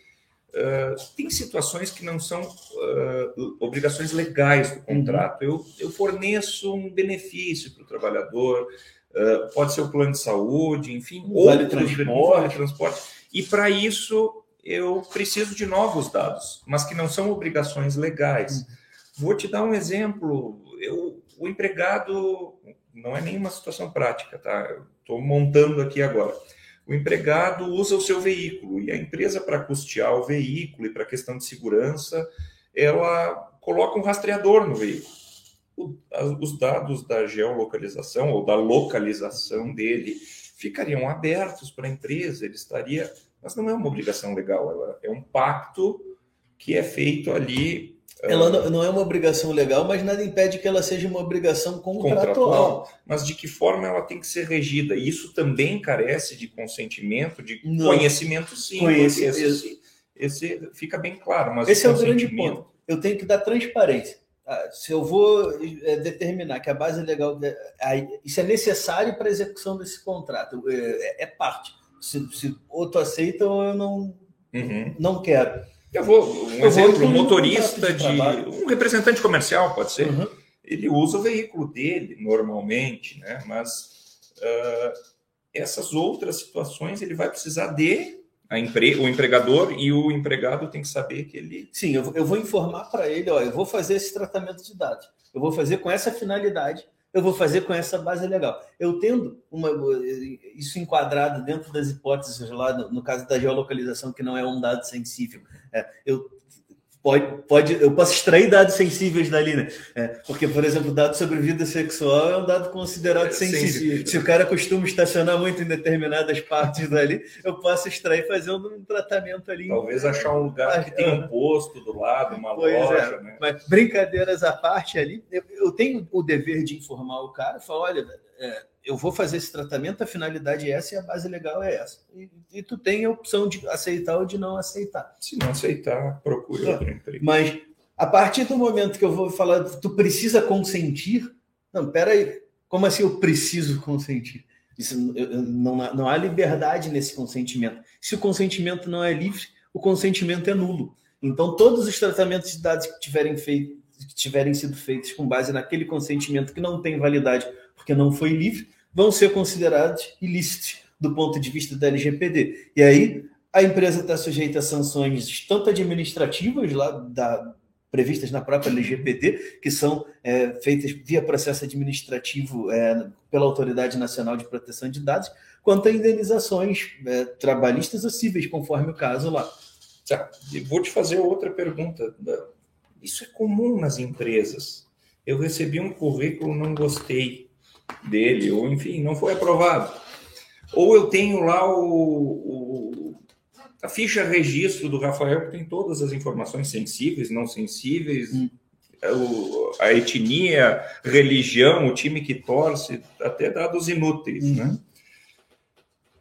Uh, 0.50 0.96
tem 1.16 1.28
situações 1.28 1.90
que 1.90 2.04
não 2.04 2.18
são 2.18 2.42
uh, 2.42 3.56
obrigações 3.60 4.12
legais 4.12 4.70
do 4.70 4.82
contrato. 4.82 5.42
Uhum. 5.42 5.48
Eu, 5.48 5.66
eu 5.80 5.90
forneço 5.90 6.74
um 6.74 6.90
benefício 6.90 7.72
para 7.72 7.82
o 7.82 7.86
trabalhador, 7.86 8.66
uh, 9.18 9.52
pode 9.52 9.74
ser 9.74 9.80
o 9.80 9.90
plano 9.90 10.12
de 10.12 10.18
saúde, 10.18 10.94
enfim, 10.94 11.26
ou 11.32 11.46
vale 11.46 11.66
transporte. 11.66 12.06
Vale 12.06 12.54
transporte. 12.54 13.00
E 13.32 13.42
para 13.42 13.68
isso 13.68 14.44
eu 14.64 15.02
preciso 15.12 15.54
de 15.54 15.66
novos 15.66 16.10
dados, 16.10 16.62
mas 16.66 16.84
que 16.84 16.94
não 16.94 17.08
são 17.08 17.30
obrigações 17.30 17.96
legais. 17.96 18.60
Uhum. 18.60 18.66
Vou 19.18 19.36
te 19.36 19.48
dar 19.48 19.64
um 19.64 19.74
exemplo 19.74 20.62
eu, 20.80 21.22
o 21.38 21.48
empregado 21.48 22.54
não 22.94 23.16
é 23.16 23.20
nenhuma 23.20 23.50
situação 23.50 23.90
prática, 23.90 24.38
tá? 24.38 24.76
Estou 25.00 25.20
montando 25.20 25.80
aqui 25.80 26.02
agora. 26.02 26.34
O 26.86 26.94
empregado 26.94 27.66
usa 27.66 27.96
o 27.96 28.00
seu 28.00 28.20
veículo 28.20 28.80
e 28.80 28.90
a 28.90 28.96
empresa, 28.96 29.40
para 29.40 29.60
custear 29.60 30.12
o 30.14 30.24
veículo 30.24 30.86
e 30.86 30.90
para 30.90 31.04
questão 31.04 31.36
de 31.36 31.44
segurança, 31.44 32.26
ela 32.74 33.34
coloca 33.60 33.98
um 33.98 34.02
rastreador 34.02 34.66
no 34.66 34.74
veículo. 34.74 35.17
O, 35.78 35.96
os 36.40 36.58
dados 36.58 37.06
da 37.06 37.26
geolocalização 37.26 38.32
ou 38.32 38.44
da 38.44 38.54
localização 38.54 39.72
dele 39.72 40.14
ficariam 40.56 41.08
abertos 41.08 41.70
para 41.70 41.86
a 41.86 41.90
empresa, 41.90 42.44
ele 42.44 42.54
estaria. 42.54 43.12
Mas 43.42 43.54
não 43.54 43.68
é 43.70 43.74
uma 43.74 43.86
obrigação 43.86 44.34
legal, 44.34 44.70
ela 44.70 44.98
é 45.02 45.10
um 45.10 45.22
pacto 45.22 46.00
que 46.58 46.76
é 46.76 46.82
feito 46.82 47.30
ali 47.30 47.98
ela 48.22 48.50
não, 48.50 48.70
não, 48.70 48.84
é 48.84 48.90
uma 48.90 49.00
obrigação 49.00 49.52
legal, 49.52 49.84
mas 49.84 50.02
nada 50.02 50.24
impede 50.24 50.58
que 50.58 50.66
ela 50.66 50.82
seja 50.82 51.06
uma 51.06 51.20
obrigação 51.20 51.78
contratual. 51.78 52.16
contratual. 52.16 52.90
Mas 53.06 53.24
de 53.24 53.34
que 53.34 53.46
forma 53.46 53.86
ela 53.86 54.02
tem 54.02 54.18
que 54.18 54.26
ser 54.26 54.46
regida? 54.46 54.96
Isso 54.96 55.32
também 55.32 55.80
carece 55.80 56.36
de 56.36 56.48
consentimento, 56.48 57.42
de 57.42 57.60
não. 57.64 57.86
conhecimento, 57.86 58.56
sim. 58.56 58.80
Conhecimento. 58.80 59.38
Esse, 59.38 59.80
esse, 60.16 60.70
fica 60.74 60.98
bem 60.98 61.16
claro. 61.16 61.54
Mas 61.54 61.68
esse 61.68 61.86
é 61.86 61.90
o 61.90 61.96
grande 61.96 62.26
ponto. 62.28 62.66
Eu 62.88 63.00
tenho 63.00 63.16
que 63.16 63.24
dar 63.24 63.38
transparência. 63.38 64.18
Ah, 64.50 64.70
se 64.72 64.90
eu 64.90 65.04
vou 65.04 65.52
é, 65.82 65.96
determinar 65.96 66.60
que 66.60 66.70
a 66.70 66.74
base 66.74 67.02
legal. 67.02 67.38
Isso 68.24 68.40
é 68.40 68.42
necessário 68.42 69.14
para 69.18 69.28
a 69.28 69.30
execução 69.30 69.76
desse 69.76 70.02
contrato. 70.02 70.64
É, 70.70 71.24
é 71.24 71.26
parte. 71.26 71.74
Se, 72.00 72.26
se 72.32 72.56
outro 72.66 72.98
aceita 72.98 73.46
ou 73.46 73.62
eu 73.62 73.74
não, 73.74 74.16
uhum. 74.54 74.96
não 74.98 75.20
quero. 75.20 75.62
Eu 75.92 76.02
vou, 76.02 76.46
um 76.46 76.54
eu 76.54 76.66
exemplo, 76.66 77.04
um 77.04 77.10
motorista 77.10 77.92
de, 77.92 78.08
de 78.08 78.62
um 78.62 78.66
representante 78.66 79.20
comercial, 79.20 79.74
pode 79.74 79.92
ser, 79.92 80.08
uhum. 80.08 80.26
ele 80.64 80.88
usa 80.88 81.18
o 81.18 81.22
veículo 81.22 81.70
dele 81.70 82.16
normalmente, 82.18 83.18
né? 83.20 83.42
Mas 83.46 83.90
uh, 84.38 84.92
essas 85.52 85.92
outras 85.92 86.36
situações 86.36 87.02
ele 87.02 87.14
vai 87.14 87.28
precisar 87.28 87.68
de 87.68 88.18
a 88.48 88.58
empre, 88.58 88.96
o 88.96 89.08
empregador 89.08 89.72
e 89.72 89.92
o 89.92 90.10
empregado 90.10 90.70
tem 90.70 90.82
que 90.82 90.88
saber 90.88 91.24
que 91.24 91.36
ele. 91.36 91.68
Sim, 91.72 91.94
eu, 91.94 92.12
eu 92.14 92.24
vou 92.24 92.38
informar 92.38 92.84
para 92.90 93.08
ele, 93.08 93.30
ó, 93.30 93.40
eu 93.40 93.52
vou 93.52 93.66
fazer 93.66 93.94
esse 93.94 94.12
tratamento 94.14 94.64
de 94.64 94.76
dados, 94.76 95.08
eu 95.34 95.40
vou 95.40 95.52
fazer 95.52 95.78
com 95.78 95.90
essa 95.90 96.10
finalidade 96.10 96.86
eu 97.12 97.22
vou 97.22 97.32
fazer 97.32 97.62
com 97.62 97.72
essa 97.72 97.98
base 97.98 98.26
legal. 98.26 98.60
Eu 98.78 98.98
tendo 98.98 99.42
uma, 99.50 99.70
isso 100.54 100.78
enquadrado 100.78 101.44
dentro 101.44 101.72
das 101.72 101.88
hipóteses 101.88 102.48
lá, 102.50 102.72
no, 102.76 102.90
no 102.90 103.02
caso 103.02 103.26
da 103.26 103.38
geolocalização, 103.38 104.12
que 104.12 104.22
não 104.22 104.36
é 104.36 104.46
um 104.46 104.60
dado 104.60 104.84
sensível, 104.84 105.40
é, 105.72 105.88
eu 106.04 106.30
pode, 107.02 107.42
pode, 107.42 107.74
eu 107.74 107.92
posso 107.92 108.12
extrair 108.12 108.50
dados 108.50 108.74
sensíveis 108.74 109.28
dali, 109.28 109.56
né? 109.56 109.68
É, 109.94 110.08
porque, 110.26 110.46
por 110.48 110.64
exemplo, 110.64 110.92
dado 110.92 111.16
sobre 111.16 111.38
vida 111.38 111.64
sexual 111.64 112.30
é 112.30 112.36
um 112.38 112.46
dado 112.46 112.70
considerado 112.70 113.28
é, 113.28 113.30
sensível. 113.30 113.68
sensível. 113.68 114.06
Se 114.06 114.18
o 114.18 114.24
cara 114.24 114.44
costuma 114.44 114.84
estacionar 114.86 115.38
muito 115.38 115.62
em 115.62 115.66
determinadas 115.66 116.40
partes 116.40 116.88
dali, 116.88 117.22
eu 117.44 117.54
posso 117.54 117.88
extrair 117.88 118.24
e 118.24 118.28
fazer 118.28 118.50
um 118.50 118.84
tratamento 118.84 119.50
ali. 119.50 119.68
Talvez 119.68 120.04
achar 120.04 120.32
um 120.32 120.44
lugar 120.44 120.84
que 120.84 120.90
tem 120.90 121.10
um 121.10 121.28
posto 121.28 121.80
do 121.80 121.98
lado, 121.98 122.36
uma 122.36 122.54
pois 122.54 122.74
é, 122.74 122.78
loja, 122.78 123.20
né? 123.20 123.36
Mas 123.40 123.66
brincadeiras 123.66 124.42
à 124.42 124.52
parte 124.52 124.98
ali, 124.98 125.24
eu, 125.30 125.42
eu, 125.50 125.72
tenho 125.72 126.06
o 126.10 126.22
dever 126.22 126.64
de 126.64 126.76
informar 126.76 127.22
o 127.22 127.32
cara, 127.32 127.60
falar, 127.60 127.80
olha, 127.80 128.06
é, 128.38 128.62
eu 128.88 128.96
vou 128.96 129.12
fazer 129.12 129.36
esse 129.36 129.52
tratamento, 129.52 130.02
a 130.02 130.06
finalidade 130.06 130.70
é 130.70 130.74
essa 130.74 130.94
e 130.94 130.98
a 130.98 131.02
base 131.02 131.28
legal 131.28 131.62
é 131.62 131.74
essa. 131.74 131.98
E, 132.14 132.30
e 132.50 132.62
tu 132.62 132.78
tem 132.78 133.04
a 133.04 133.10
opção 133.10 133.46
de 133.46 133.68
aceitar 133.68 134.16
ou 134.16 134.24
de 134.24 134.38
não 134.38 134.56
aceitar. 134.56 135.14
Se 135.20 135.36
não 135.36 135.50
aceitar, 135.50 136.22
procure 136.22 136.64
outro 136.64 136.90
emprego. 136.90 137.22
Mas 137.22 137.60
a 137.94 138.06
partir 138.06 138.44
do 138.44 138.56
momento 138.56 138.98
que 138.98 139.04
eu 139.04 139.12
vou 139.12 139.28
falar, 139.28 139.62
tu 139.64 139.90
precisa 139.90 140.40
consentir. 140.40 141.30
Não, 141.70 141.90
peraí, 141.90 142.40
como 142.66 142.86
assim 142.86 143.02
eu 143.02 143.20
preciso 143.20 143.78
consentir? 143.82 144.46
Isso, 144.78 144.98
não, 144.98 145.76
não 145.94 146.08
há 146.08 146.16
liberdade 146.16 146.88
nesse 146.88 147.14
consentimento. 147.14 147.82
Se 148.00 148.14
o 148.14 148.18
consentimento 148.18 148.88
não 148.88 149.04
é 149.04 149.12
livre, 149.12 149.42
o 149.70 149.80
consentimento 149.80 150.48
é 150.48 150.54
nulo. 150.54 150.96
Então, 151.20 151.56
todos 151.56 151.86
os 151.86 151.98
tratamentos 151.98 152.52
de 152.52 152.62
dados 152.62 152.86
que 152.86 153.00
tiverem, 153.00 153.36
feito, 153.36 153.76
que 153.98 154.14
tiverem 154.14 154.54
sido 154.54 154.74
feitos 154.74 155.12
com 155.12 155.28
base 155.28 155.52
naquele 155.52 155.84
consentimento 155.84 156.54
que 156.54 156.60
não 156.60 156.80
tem 156.80 156.98
validade 156.98 157.46
porque 157.76 157.94
não 157.94 158.12
foi 158.12 158.30
livre, 158.30 158.68
vão 158.92 159.12
ser 159.12 159.32
considerados 159.32 160.16
ilícitos 160.20 160.78
do 161.00 161.14
ponto 161.14 161.38
de 161.38 161.50
vista 161.50 161.76
da 161.76 161.86
LGPD. 161.86 162.72
E 162.74 162.82
aí 162.82 163.24
a 163.52 163.62
empresa 163.62 164.00
está 164.00 164.16
sujeita 164.16 164.58
a 164.58 164.62
sanções 164.62 165.46
tanto 165.46 165.70
administrativas 165.70 166.72
lá 166.72 166.90
da, 166.90 167.54
previstas 167.90 168.30
na 168.30 168.40
própria 168.40 168.70
LGPD, 168.70 169.60
que 169.62 169.70
são 169.70 170.04
é, 170.22 170.50
feitas 170.60 170.90
via 170.90 171.22
processo 171.22 171.64
administrativo 171.64 172.70
é, 172.70 173.08
pela 173.30 173.46
Autoridade 173.46 173.96
Nacional 173.96 174.36
de 174.36 174.44
Proteção 174.44 174.90
de 174.90 175.00
Dados, 175.00 175.30
quanto 175.62 175.88
a 175.88 175.90
indenizações 175.90 176.92
é, 177.06 177.24
trabalhistas 177.24 178.04
ou 178.04 178.10
cíveis, 178.10 178.46
conforme 178.46 178.90
o 178.90 178.94
caso 178.94 179.30
lá. 179.30 179.50
Tá. 180.06 180.30
Vou 180.66 180.82
te 180.82 180.90
fazer 180.90 181.18
outra 181.18 181.50
pergunta. 181.50 182.14
Isso 183.02 183.24
é 183.24 183.26
comum 183.26 183.78
nas 183.78 183.98
empresas. 183.98 184.86
Eu 185.26 185.38
recebi 185.38 185.80
um 185.80 185.92
currículo, 185.92 186.54
não 186.54 186.74
gostei 186.74 187.47
dele, 188.04 188.50
ou 188.50 188.68
enfim, 188.68 189.02
não 189.02 189.14
foi 189.14 189.32
aprovado. 189.32 189.92
Ou 190.72 190.94
eu 190.94 191.06
tenho 191.06 191.40
lá 191.40 191.68
o, 191.68 191.82
o 191.82 192.88
a 193.82 193.88
ficha 193.88 194.24
registro 194.24 194.88
do 194.88 194.98
Rafael, 194.98 195.46
que 195.46 195.52
tem 195.52 195.64
todas 195.64 196.02
as 196.02 196.12
informações 196.12 196.68
sensíveis, 196.68 197.30
não 197.30 197.46
sensíveis, 197.46 198.32
hum. 198.32 198.50
o, 199.04 199.72
a 199.80 199.92
etnia, 199.92 200.82
religião, 201.04 201.86
o 201.86 201.94
time 201.94 202.20
que 202.20 202.34
torce, 202.34 203.00
até 203.20 203.50
dados 203.50 203.88
inúteis, 203.88 204.44
hum. 204.44 204.54
né? 204.54 204.78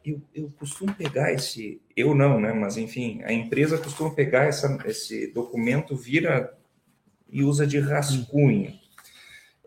Eu, 0.04 0.22
eu, 0.34 0.52
costumo 0.58 0.94
pegar 0.94 1.34
esse, 1.34 1.82
eu 1.94 2.14
não, 2.14 2.40
né? 2.40 2.52
Mas 2.52 2.78
enfim, 2.78 3.20
a 3.24 3.32
empresa 3.32 3.76
costuma 3.76 4.14
pegar 4.14 4.44
essa, 4.44 4.78
esse 4.86 5.26
documento, 5.32 5.94
vira 5.94 6.56
e 7.30 7.42
usa 7.42 7.66
de 7.66 7.78
rascunho. 7.78 8.72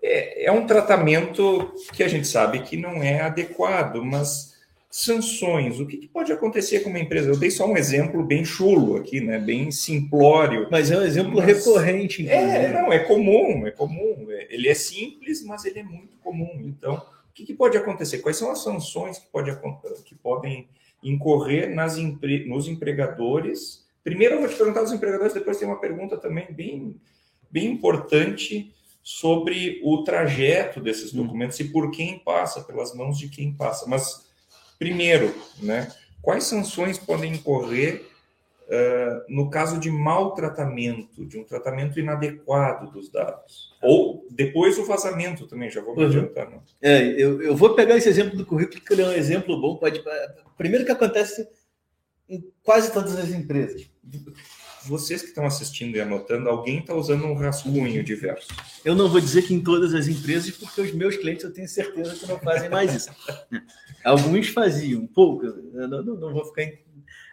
É, 0.02 0.46
é 0.46 0.52
um 0.52 0.66
tratamento 0.66 1.74
que 1.94 2.04
a 2.04 2.08
gente 2.08 2.28
sabe 2.28 2.60
que 2.62 2.76
não 2.76 3.04
é 3.04 3.22
adequado, 3.22 4.04
mas 4.04 4.52
sanções. 4.92 5.80
O 5.80 5.86
que, 5.86 5.98
que, 5.98 6.08
pode 6.08 6.34
acontecer 6.34 6.82
com 6.82 6.90
uma 6.90 7.00
empresa? 7.00 7.30
Eu 7.30 7.38
dei 7.38 7.50
só 7.50 7.66
um 7.66 7.78
exemplo 7.78 8.22
bem 8.22 8.44
chulo 8.44 8.98
aqui, 8.98 9.22
né? 9.22 9.40
Bem 9.40 9.72
simplório. 9.72 10.68
Mas 10.70 10.92
é 10.92 10.98
um 10.98 11.04
exemplo 11.04 11.36
mas... 11.36 11.46
recorrente. 11.46 12.28
É, 12.28 12.74
não, 12.74 12.92
é 12.92 13.00
comum, 13.00 13.66
é 13.66 13.72
comum. 13.72 14.28
Ele 14.50 14.68
é 14.68 14.74
simples, 14.74 15.44
mas 15.46 15.64
ele 15.64 15.80
é 15.80 15.84
muito 15.84 16.18
comum. 16.18 16.52
Então, 16.66 16.96
o 16.96 17.34
que, 17.34 17.46
que 17.46 17.54
pode 17.54 17.78
acontecer? 17.78 18.20
Quais 18.20 18.36
são 18.36 18.52
as 18.52 18.62
sanções 18.62 19.18
que, 19.18 19.28
pode, 19.28 19.58
que 20.04 20.16
podem 20.16 20.68
incorrer 21.02 21.74
nas 21.74 21.98
empre... 21.98 22.46
nos 22.46 22.68
empregadores? 22.68 23.86
Primeiro 24.04 24.36
eu 24.36 24.40
vou 24.42 24.50
te 24.50 24.56
perguntar 24.56 24.82
dos 24.82 24.92
empregadores, 24.92 25.34
depois 25.34 25.58
tem 25.58 25.68
uma 25.68 25.80
pergunta 25.80 26.18
também 26.18 26.48
bem, 26.52 26.96
bem 27.50 27.68
importante 27.68 28.74
sobre 29.04 29.82
o 29.84 30.04
trajeto 30.04 30.80
desses 30.80 31.14
hum. 31.14 31.24
documentos 31.24 31.60
hum. 31.60 31.64
e 31.64 31.70
por 31.70 31.92
quem 31.92 32.20
passa, 32.20 32.62
pelas 32.62 32.94
mãos 32.94 33.18
de 33.18 33.30
quem 33.30 33.54
passa. 33.54 33.86
Mas 33.88 34.30
Primeiro, 34.82 35.32
né, 35.62 35.92
quais 36.24 36.46
sanções 36.46 36.98
podem 36.98 37.34
incorrer 37.34 38.04
uh, 38.64 39.24
no 39.30 39.48
caso 39.48 39.80
de 39.80 39.92
maltratamento, 39.92 41.24
de 41.24 41.38
um 41.38 41.44
tratamento 41.44 42.00
inadequado 42.00 42.92
dos 42.92 43.08
dados? 43.08 43.76
Ou 43.80 44.26
depois 44.32 44.80
o 44.80 44.84
vazamento 44.84 45.46
também, 45.46 45.70
já 45.70 45.84
vou 45.84 45.96
me 45.96 46.02
uhum. 46.02 46.10
adiantar. 46.10 46.50
Não? 46.50 46.64
É, 46.82 47.00
eu, 47.10 47.44
eu 47.44 47.56
vou 47.56 47.76
pegar 47.76 47.96
esse 47.96 48.10
exemplo 48.10 48.36
do 48.36 48.44
currículo, 48.44 48.82
que 48.82 48.92
ele 48.92 49.04
é 49.04 49.08
um 49.10 49.14
exemplo 49.14 49.62
bom. 49.62 49.76
Pode, 49.76 50.04
primeiro 50.58 50.84
que 50.84 50.92
acontece 50.92 51.48
em 52.28 52.44
quase 52.64 52.92
todas 52.92 53.16
as 53.20 53.30
empresas 53.30 53.88
vocês 54.86 55.22
que 55.22 55.30
estão 55.30 55.46
assistindo 55.46 55.96
e 55.96 56.02
anotando, 56.02 56.50
alguém 56.50 56.80
está 56.80 56.94
usando 56.94 57.26
um 57.26 57.36
rascunho 57.36 58.04
diverso. 58.04 58.48
Eu 58.84 58.96
não 58.96 59.08
vou 59.08 59.20
dizer 59.22 59.44
que 59.44 59.54
em 59.54 59.62
todas 59.62 59.94
as 59.94 60.08
empresas, 60.08 60.52
porque 60.52 60.82
os 60.82 60.92
meus 60.92 61.16
clientes 61.18 61.44
eu 61.44 61.54
tenho 61.54 61.68
certeza 61.68 62.16
que 62.16 62.28
não 62.28 62.40
fazem 62.40 62.70
mais 62.70 62.94
isso. 62.94 63.10
Alguns 64.04 64.48
faziam, 64.50 65.06
pouco. 65.06 65.46
Eu 65.46 65.88
não, 65.88 66.04
não, 66.04 66.16
não 66.16 66.34
vou 66.34 66.46
ficar. 66.46 66.64
Em... 66.64 66.80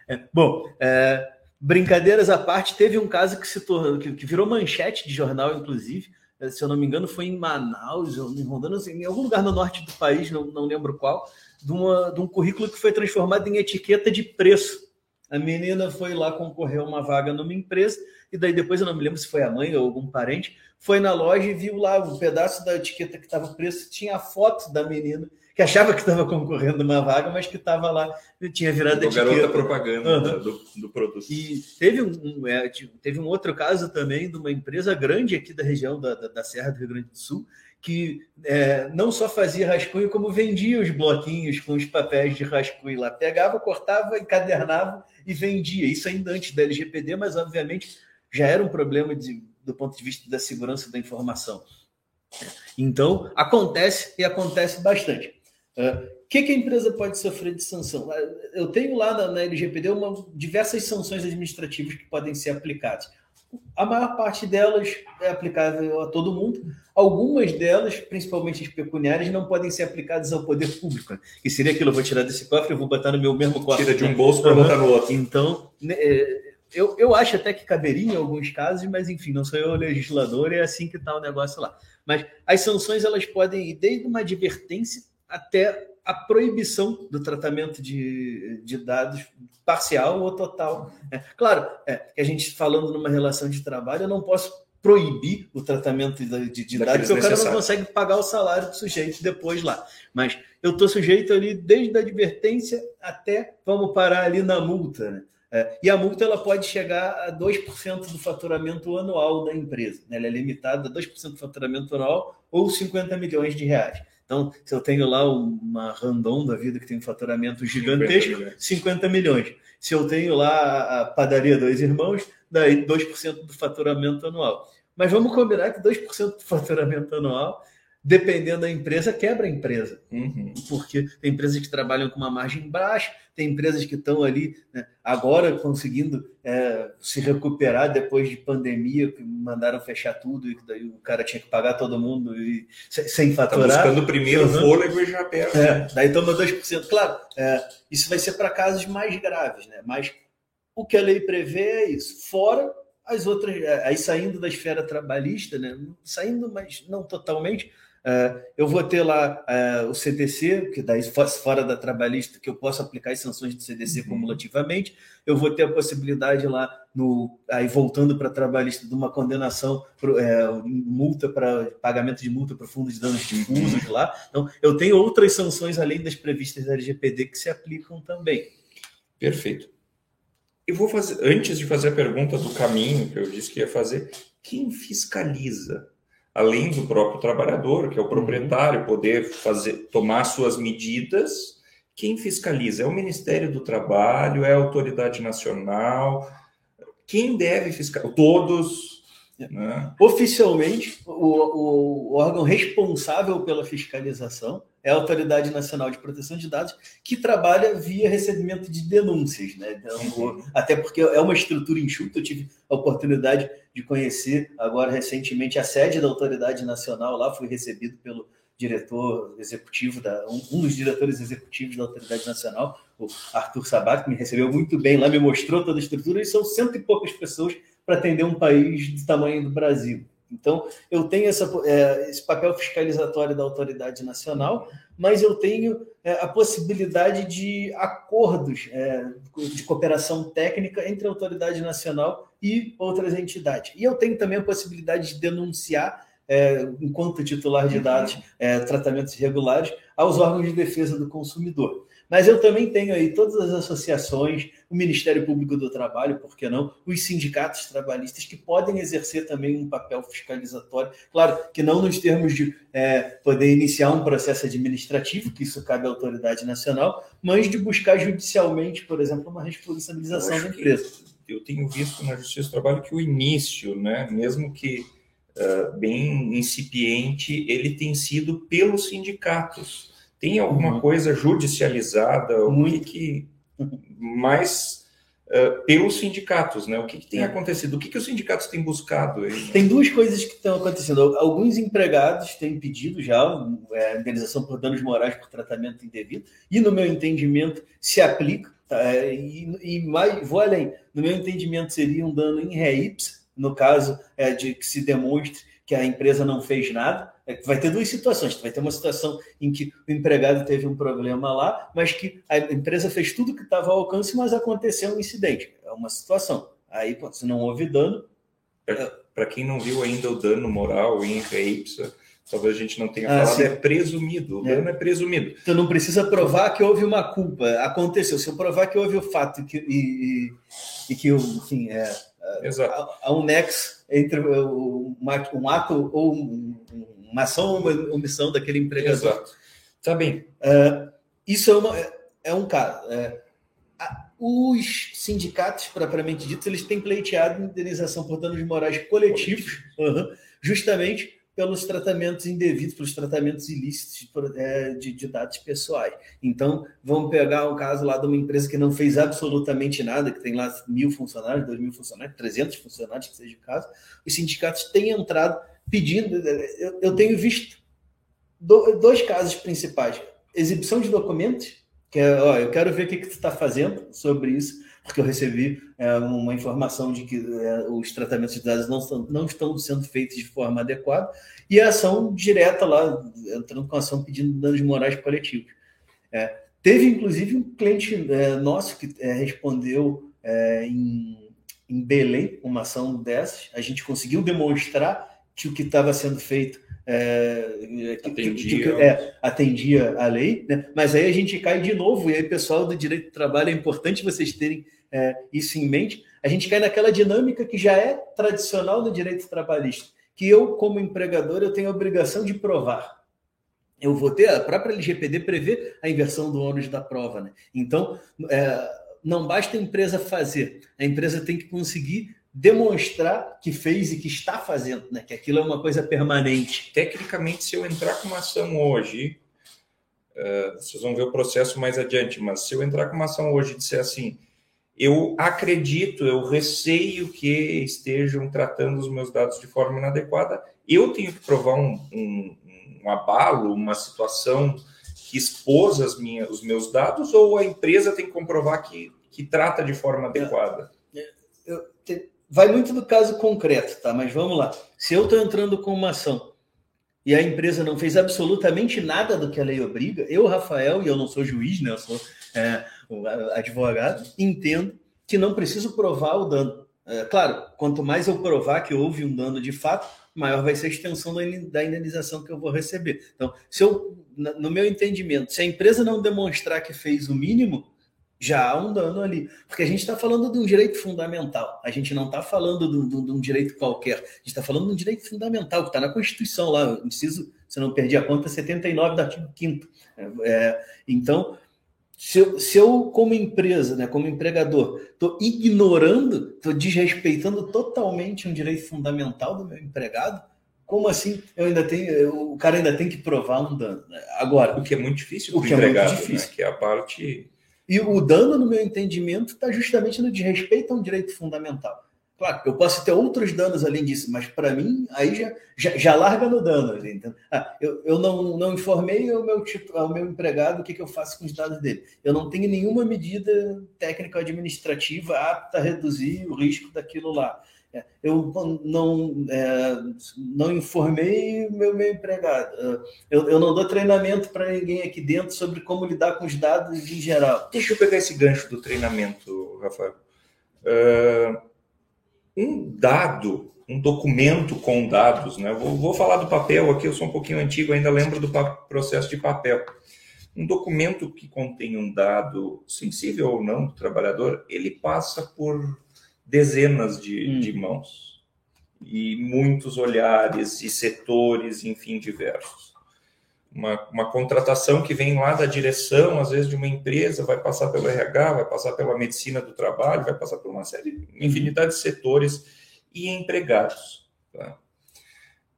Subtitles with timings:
[0.07, 1.27] É, bom, é,
[1.59, 5.57] brincadeiras à parte, teve um caso que se tornou, que, que, virou manchete de jornal,
[5.57, 6.07] inclusive.
[6.39, 9.51] É, se eu não me engano, foi em Manaus, em Rondônia, em algum lugar no
[9.51, 11.29] norte do país, não, não lembro qual,
[11.61, 14.88] de, uma, de um currículo que foi transformado em etiqueta de preço
[15.29, 17.99] a menina foi lá concorrer a uma vaga numa empresa,
[18.31, 20.99] e daí depois eu não me lembro se foi a mãe ou algum parente, foi
[20.99, 24.71] na loja e viu lá um pedaço da etiqueta que estava preço, tinha a foto
[24.71, 28.09] da menina, que achava que estava concorrendo uma vaga, mas que estava lá,
[28.53, 29.25] tinha virado a etiqueta.
[29.25, 30.39] garota propaganda uhum.
[30.41, 31.25] do, do, produto.
[31.29, 35.53] E teve um, um é, teve um outro caso também de uma empresa grande aqui
[35.53, 37.45] da região da, da, da Serra do Rio Grande do Sul,
[37.81, 42.99] que é, não só fazia rascunho, como vendia os bloquinhos com os papéis de rascunho
[42.99, 43.11] lá.
[43.11, 45.85] Pegava, cortava, encadernava e vendia.
[45.85, 47.99] Isso ainda antes da LGPD, mas obviamente
[48.33, 51.63] já era um problema de, do ponto de vista da segurança da informação.
[52.75, 55.39] Então, acontece e acontece bastante.
[55.77, 58.09] O uh, que, que, a empresa pode sofrer de sanção?
[58.53, 63.07] Eu tenho lá na, na LGPD uma, diversas sanções administrativas que podem ser aplicadas.
[63.75, 66.61] A maior parte delas é aplicável a todo mundo.
[66.93, 71.17] Algumas delas, principalmente as pecuniárias, não podem ser aplicadas ao poder público.
[71.41, 73.85] Que seria aquilo, eu vou tirar desse cofre, eu vou botar no meu mesmo cofre.
[73.85, 75.13] Tira de um bolso para botar no outro.
[75.13, 79.43] Então, né, é, eu, eu acho até que caberia em alguns casos, mas enfim, não
[79.43, 81.77] sou eu o legislador, é assim que está o negócio lá.
[82.05, 88.61] Mas as sanções elas podem ir desde uma advertência até a proibição do tratamento de,
[88.63, 89.25] de dados
[89.65, 90.91] parcial ou total.
[91.11, 95.49] É, claro, é, que a gente falando numa relação de trabalho, eu não posso proibir
[95.53, 98.75] o tratamento de, de, de dados, porque o cara não consegue pagar o salário do
[98.75, 99.85] sujeito depois lá.
[100.13, 105.11] Mas eu estou sujeito ali desde a advertência até vamos parar ali na multa.
[105.11, 105.23] Né?
[105.51, 110.01] É, e a multa ela pode chegar a 2% do faturamento anual da empresa.
[110.09, 110.17] Né?
[110.17, 114.01] Ela é limitada a 2% do faturamento anual ou 50 milhões de reais.
[114.29, 118.37] Então, se eu tenho lá uma Randon da vida que tem um faturamento gigantesco, 50
[118.37, 118.63] milhões.
[118.63, 119.55] 50 milhões.
[119.79, 124.69] Se eu tenho lá a padaria Dois Irmãos, daí 2% do faturamento anual.
[124.95, 127.65] Mas vamos combinar que 2% do faturamento anual
[128.03, 130.01] dependendo da empresa, quebra a empresa.
[130.11, 130.53] Uhum.
[130.67, 134.85] Porque tem empresas que trabalham com uma margem baixa, tem empresas que estão ali né,
[135.03, 140.97] agora conseguindo é, se recuperar depois de pandemia, que mandaram fechar tudo, e daí o
[140.97, 143.69] cara tinha que pagar todo mundo e, sem tá faturar.
[143.69, 144.59] Tá buscando o primeiro uhum.
[144.59, 145.57] fôlego e já perde.
[145.57, 146.87] É, daí toma 2%.
[146.87, 149.81] Claro, é, isso vai ser para casos mais graves, né?
[149.85, 150.13] mas
[150.75, 152.29] o que a lei prevê é isso.
[152.29, 152.73] Fora
[153.05, 155.77] as outras, é, aí saindo da esfera trabalhista, né?
[156.03, 161.63] saindo, mas não totalmente, Uh, eu vou ter lá uh, o CDC, que daí fora
[161.63, 164.07] da trabalhista, que eu posso aplicar as sanções do CDC uhum.
[164.07, 164.95] cumulativamente.
[165.25, 169.85] Eu vou ter a possibilidade lá, no, aí voltando para a trabalhista, de uma condenação,
[169.99, 173.91] pro, é, multa para pagamento de multa para fundos de danos difusos uhum.
[173.91, 174.13] lá.
[174.29, 178.49] Então, eu tenho outras sanções além das previstas da LGPD que se aplicam também.
[179.19, 179.69] Perfeito.
[180.65, 183.67] Eu vou fazer, antes de fazer a pergunta do caminho que eu disse que ia
[183.67, 185.89] fazer, quem fiscaliza?
[186.33, 188.09] Além do próprio trabalhador, que é o uhum.
[188.09, 191.59] proprietário, poder fazer, tomar suas medidas,
[191.95, 192.83] quem fiscaliza?
[192.83, 196.31] É o Ministério do Trabalho, é a Autoridade Nacional?
[197.05, 198.15] Quem deve fiscalizar?
[198.15, 198.98] Todos
[199.47, 199.93] né?
[199.99, 206.75] Oficialmente, o, o, órgão responsável pela fiscalização é a Autoridade Nacional de Proteção de Dados,
[207.03, 209.55] que trabalha via recebimento de denúncias.
[209.57, 209.73] Né?
[209.79, 215.59] Então, até porque é uma estrutura enxuta, eu tive a oportunidade de conhecer agora recentemente
[215.59, 220.75] a sede da Autoridade Nacional, lá fui recebido pelo diretor executivo, da, um, um dos
[220.75, 225.17] diretores executivos da Autoridade Nacional, o Arthur Sabat, que me recebeu muito bem lá, me
[225.17, 227.55] mostrou toda a estrutura, e são cento e poucas pessoas
[227.89, 230.05] para atender um país do tamanho do Brasil.
[230.31, 236.11] Então, eu tenho essa, é, esse papel fiscalizatório da autoridade nacional, mas eu tenho é,
[236.21, 243.73] a possibilidade de acordos é, de cooperação técnica entre a autoridade nacional e outras entidades.
[243.75, 249.15] E eu tenho também a possibilidade de denunciar, é, enquanto titular de dados, é, tratamentos
[249.15, 251.87] irregulares, aos órgãos de defesa do consumidor.
[252.09, 256.49] Mas eu também tenho aí todas as associações, o Ministério Público do Trabalho, por que
[256.49, 256.73] não?
[256.85, 260.91] Os sindicatos trabalhistas que podem exercer também um papel fiscalizatório.
[261.11, 265.85] Claro que não nos termos de é, poder iniciar um processo administrativo, que isso cabe
[265.85, 270.91] à autoridade nacional, mas de buscar judicialmente, por exemplo, uma responsabilização da empresa.
[271.27, 276.35] Eu tenho visto na Justiça do Trabalho que o início, né, mesmo que uh, bem
[276.35, 280.79] incipiente, ele tem sido pelos sindicatos tem alguma uhum.
[280.79, 282.45] coisa judicializada?
[282.45, 283.29] O que, que
[283.97, 284.85] mais
[285.27, 286.77] uh, pelos sindicatos, né?
[286.79, 287.25] O que, que tem é.
[287.25, 287.75] acontecido?
[287.75, 289.23] O que, que os sindicatos têm buscado?
[289.23, 289.49] Aí, né?
[289.51, 291.17] Tem duas coisas que estão acontecendo.
[291.17, 296.59] Alguns empregados têm pedido já é, a indenização por danos morais por tratamento indevido, e
[296.59, 298.51] no meu entendimento se aplica.
[298.67, 298.93] Tá?
[299.05, 302.95] E, e mais, vou além, no meu entendimento seria um dano em ré
[303.35, 307.13] no caso é, de que se demonstre que a empresa não fez nada.
[307.29, 308.33] É, vai ter duas situações.
[308.41, 312.39] Vai ter uma situação em que o empregado teve um problema lá, mas que a
[312.39, 315.53] empresa fez tudo que estava ao alcance, mas aconteceu um incidente.
[315.63, 316.49] É uma situação.
[316.71, 318.03] Aí, se não houve dano.
[319.13, 321.93] Para quem não viu ainda o dano moral em reipsa,
[322.29, 323.43] talvez a gente não tenha ah, falado, sim.
[323.43, 324.41] é presumido.
[324.41, 324.55] O é.
[324.55, 325.35] dano é presumido.
[325.41, 327.47] Então não precisa provar que houve uma culpa.
[327.63, 328.17] Aconteceu.
[328.17, 330.31] Se eu provar que houve o fato que, e,
[330.89, 331.95] e, e que, enfim, é,
[332.41, 332.73] Exato.
[332.73, 336.55] há, há um nexo entre um ato ou um,
[337.11, 339.11] uma ação ou uma omissão daquele empregador.
[339.11, 339.31] Exato.
[339.81, 340.27] Tá bem.
[340.41, 340.91] Uh,
[341.27, 341.75] isso é, uma,
[342.23, 342.91] é um caso.
[342.91, 343.21] É,
[344.19, 351.63] os sindicatos, propriamente dito, eles têm pleiteado indenização por danos morais coletivos, uhum, justamente pelos
[351.63, 355.93] tratamentos indevidos, pelos tratamentos ilícitos é, de, de, dados pessoais.
[356.21, 360.19] Então, vamos pegar um caso lá de uma empresa que não fez absolutamente nada, que
[360.19, 363.69] tem lá mil funcionários, dois mil funcionários, 300 funcionários, que seja o caso.
[364.05, 365.39] Os sindicatos têm entrado
[365.69, 366.15] pedindo.
[366.15, 367.57] Eu, eu tenho visto
[368.39, 370.01] do, dois casos principais:
[370.33, 371.53] exibição de documentos,
[371.89, 375.01] que é, ó, eu quero ver o que, que tu está fazendo sobre isso porque
[375.01, 379.57] eu recebi é, uma informação de que é, os tratamentos de dados não, não estão
[379.57, 381.11] sendo feitos de forma adequada,
[381.49, 383.01] e a ação direta lá,
[383.35, 385.51] entrando com ação pedindo danos morais coletivos.
[386.11, 391.29] É, teve, inclusive, um cliente é, nosso que é, respondeu é, em,
[391.69, 395.08] em Belém uma ação dessas, a gente conseguiu demonstrar
[395.39, 398.75] que o que estava sendo feito é, atendia.
[398.75, 400.65] Que, é, atendia a lei, né?
[400.75, 403.53] mas aí a gente cai de novo, e aí, pessoal do direito do trabalho, é
[403.53, 406.03] importante vocês terem é, isso em mente.
[406.21, 410.77] A gente cai naquela dinâmica que já é tradicional no direito trabalhista, que eu, como
[410.77, 412.99] empregador, eu tenho a obrigação de provar.
[413.79, 417.21] Eu vou ter, a própria LGPD prevê a inversão do ônus da prova.
[417.21, 417.31] Né?
[417.55, 417.97] Então,
[418.29, 418.69] é,
[419.01, 424.07] não basta a empresa fazer, a empresa tem que conseguir demonstrar que fez e que
[424.07, 425.01] está fazendo, né?
[425.01, 426.71] que aquilo é uma coisa permanente.
[426.73, 429.19] Tecnicamente, se eu entrar com uma ação hoje,
[430.15, 433.33] uh, vocês vão ver o processo mais adiante, mas se eu entrar com uma ação
[433.33, 434.17] hoje e disser assim,
[434.77, 441.11] eu acredito, eu receio que estejam tratando os meus dados de forma inadequada, eu tenho
[441.11, 442.37] que provar um, um,
[442.85, 444.55] um abalo, uma situação
[444.95, 449.23] que expôs as minhas, os meus dados, ou a empresa tem que comprovar que, que
[449.23, 450.71] trata de forma adequada?
[450.93, 453.93] Eu, eu, vai muito do caso concreto, tá?
[453.93, 454.51] Mas vamos lá.
[454.77, 456.33] Se eu estou entrando com uma ação
[457.05, 460.87] e a empresa não fez absolutamente nada do que a lei obriga, eu, Rafael, e
[460.87, 461.71] eu não sou juiz, né?
[461.71, 461.99] Eu sou
[462.35, 462.65] é,
[463.33, 466.65] advogado, entendo que não preciso provar o dano.
[466.85, 469.87] É, claro, quanto mais eu provar que houve um dano de fato,
[470.19, 472.99] maior vai ser a extensão da indenização que eu vou receber.
[473.15, 477.65] Então, se eu, no meu entendimento, se a empresa não demonstrar que fez o mínimo,
[478.19, 479.29] já há um dano ali.
[479.47, 481.61] Porque a gente está falando de um direito fundamental.
[481.63, 483.95] A gente não está falando de, de, de, um direito qualquer.
[483.95, 486.79] A gente está falando de um direito fundamental, que está na Constituição lá.
[486.83, 489.67] inciso, se eu não perdi a conta, 79 do artigo 5
[490.21, 491.37] é, Então,
[491.97, 498.33] se eu, se eu, como empresa, né, como empregador, estou ignorando, estou desrespeitando totalmente um
[498.33, 500.21] direito fundamental do meu empregado,
[500.65, 503.83] como assim eu ainda tenho, o cara ainda tem que provar um dano?
[503.89, 503.99] Né?
[504.19, 506.29] Agora, o que é muito difícil o que empregado, é muito difícil.
[506.29, 506.35] Né?
[506.35, 507.29] que é a parte
[507.69, 511.87] e o dano, no meu entendimento, está justamente no desrespeito a um direito fundamental.
[512.17, 515.95] Claro, eu posso ter outros danos além disso, mas para mim, aí já, já, já,
[515.95, 516.85] larga no dano.
[516.85, 519.41] Então, ah, eu, eu não, não informei ao meu,
[519.73, 521.85] ao meu empregado o que, que eu faço com os dados dele.
[522.03, 527.41] Eu não tenho nenhuma medida técnico-administrativa apta a reduzir o risco daquilo lá.
[527.71, 528.31] É, eu
[528.65, 529.77] não, é,
[530.17, 532.55] não informei meu, meu empregado.
[532.55, 532.79] É,
[533.11, 536.79] eu, eu não dou treinamento para ninguém aqui dentro sobre como lidar com os dados
[536.79, 537.47] em geral.
[537.51, 539.93] Deixa eu pegar esse gancho do treinamento, Rafael.
[540.63, 541.49] Uh,
[542.35, 545.53] um dado, um documento com dados, né?
[545.53, 548.31] Vou, vou falar do papel aqui, eu sou um pouquinho antigo, ainda lembro do
[548.67, 549.63] processo de papel.
[550.35, 555.77] Um documento que contém um dado sensível ou não do trabalhador, ele passa por
[556.29, 557.39] dezenas de, hum.
[557.39, 558.23] de mãos
[558.85, 562.73] e muitos olhares e setores, enfim, diversos.
[563.51, 567.69] Uma, uma contratação que vem lá da direção, às vezes, de uma empresa, vai passar
[567.69, 571.79] pelo RH, vai passar pela medicina do trabalho, vai passar por uma série, infinidade de
[571.79, 572.45] setores
[572.93, 574.07] e empregados.
[574.31, 574.57] Tá?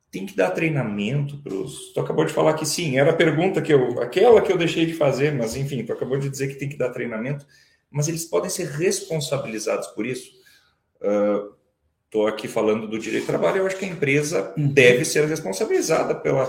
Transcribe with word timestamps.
Tem 0.09 0.25
que 0.25 0.35
dar 0.35 0.51
treinamento 0.51 1.37
para 1.43 1.53
os. 1.53 1.93
Tu 1.93 1.99
acabou 1.99 2.25
de 2.25 2.33
falar 2.33 2.53
que 2.53 2.65
sim, 2.65 2.97
era 2.97 3.11
a 3.11 3.15
pergunta 3.15 3.61
que 3.61 3.73
eu. 3.73 4.01
aquela 4.01 4.41
que 4.41 4.51
eu 4.51 4.57
deixei 4.57 4.85
de 4.85 4.93
fazer, 4.93 5.33
mas 5.33 5.55
enfim, 5.55 5.85
tu 5.85 5.93
acabou 5.93 6.17
de 6.17 6.29
dizer 6.29 6.47
que 6.47 6.55
tem 6.55 6.69
que 6.69 6.77
dar 6.77 6.89
treinamento, 6.89 7.45
mas 7.89 8.07
eles 8.07 8.25
podem 8.25 8.49
ser 8.49 8.67
responsabilizados 8.67 9.87
por 9.87 10.05
isso 10.05 10.40
Estou 11.01 12.25
uh, 12.25 12.27
aqui 12.27 12.47
falando 12.47 12.87
do 12.87 12.99
direito 12.99 13.23
do 13.23 13.27
trabalho, 13.27 13.57
eu 13.57 13.65
acho 13.65 13.77
que 13.77 13.85
a 13.85 13.89
empresa 13.89 14.53
deve 14.55 15.03
ser 15.03 15.25
responsabilizada 15.25 16.13
pela 16.13 16.45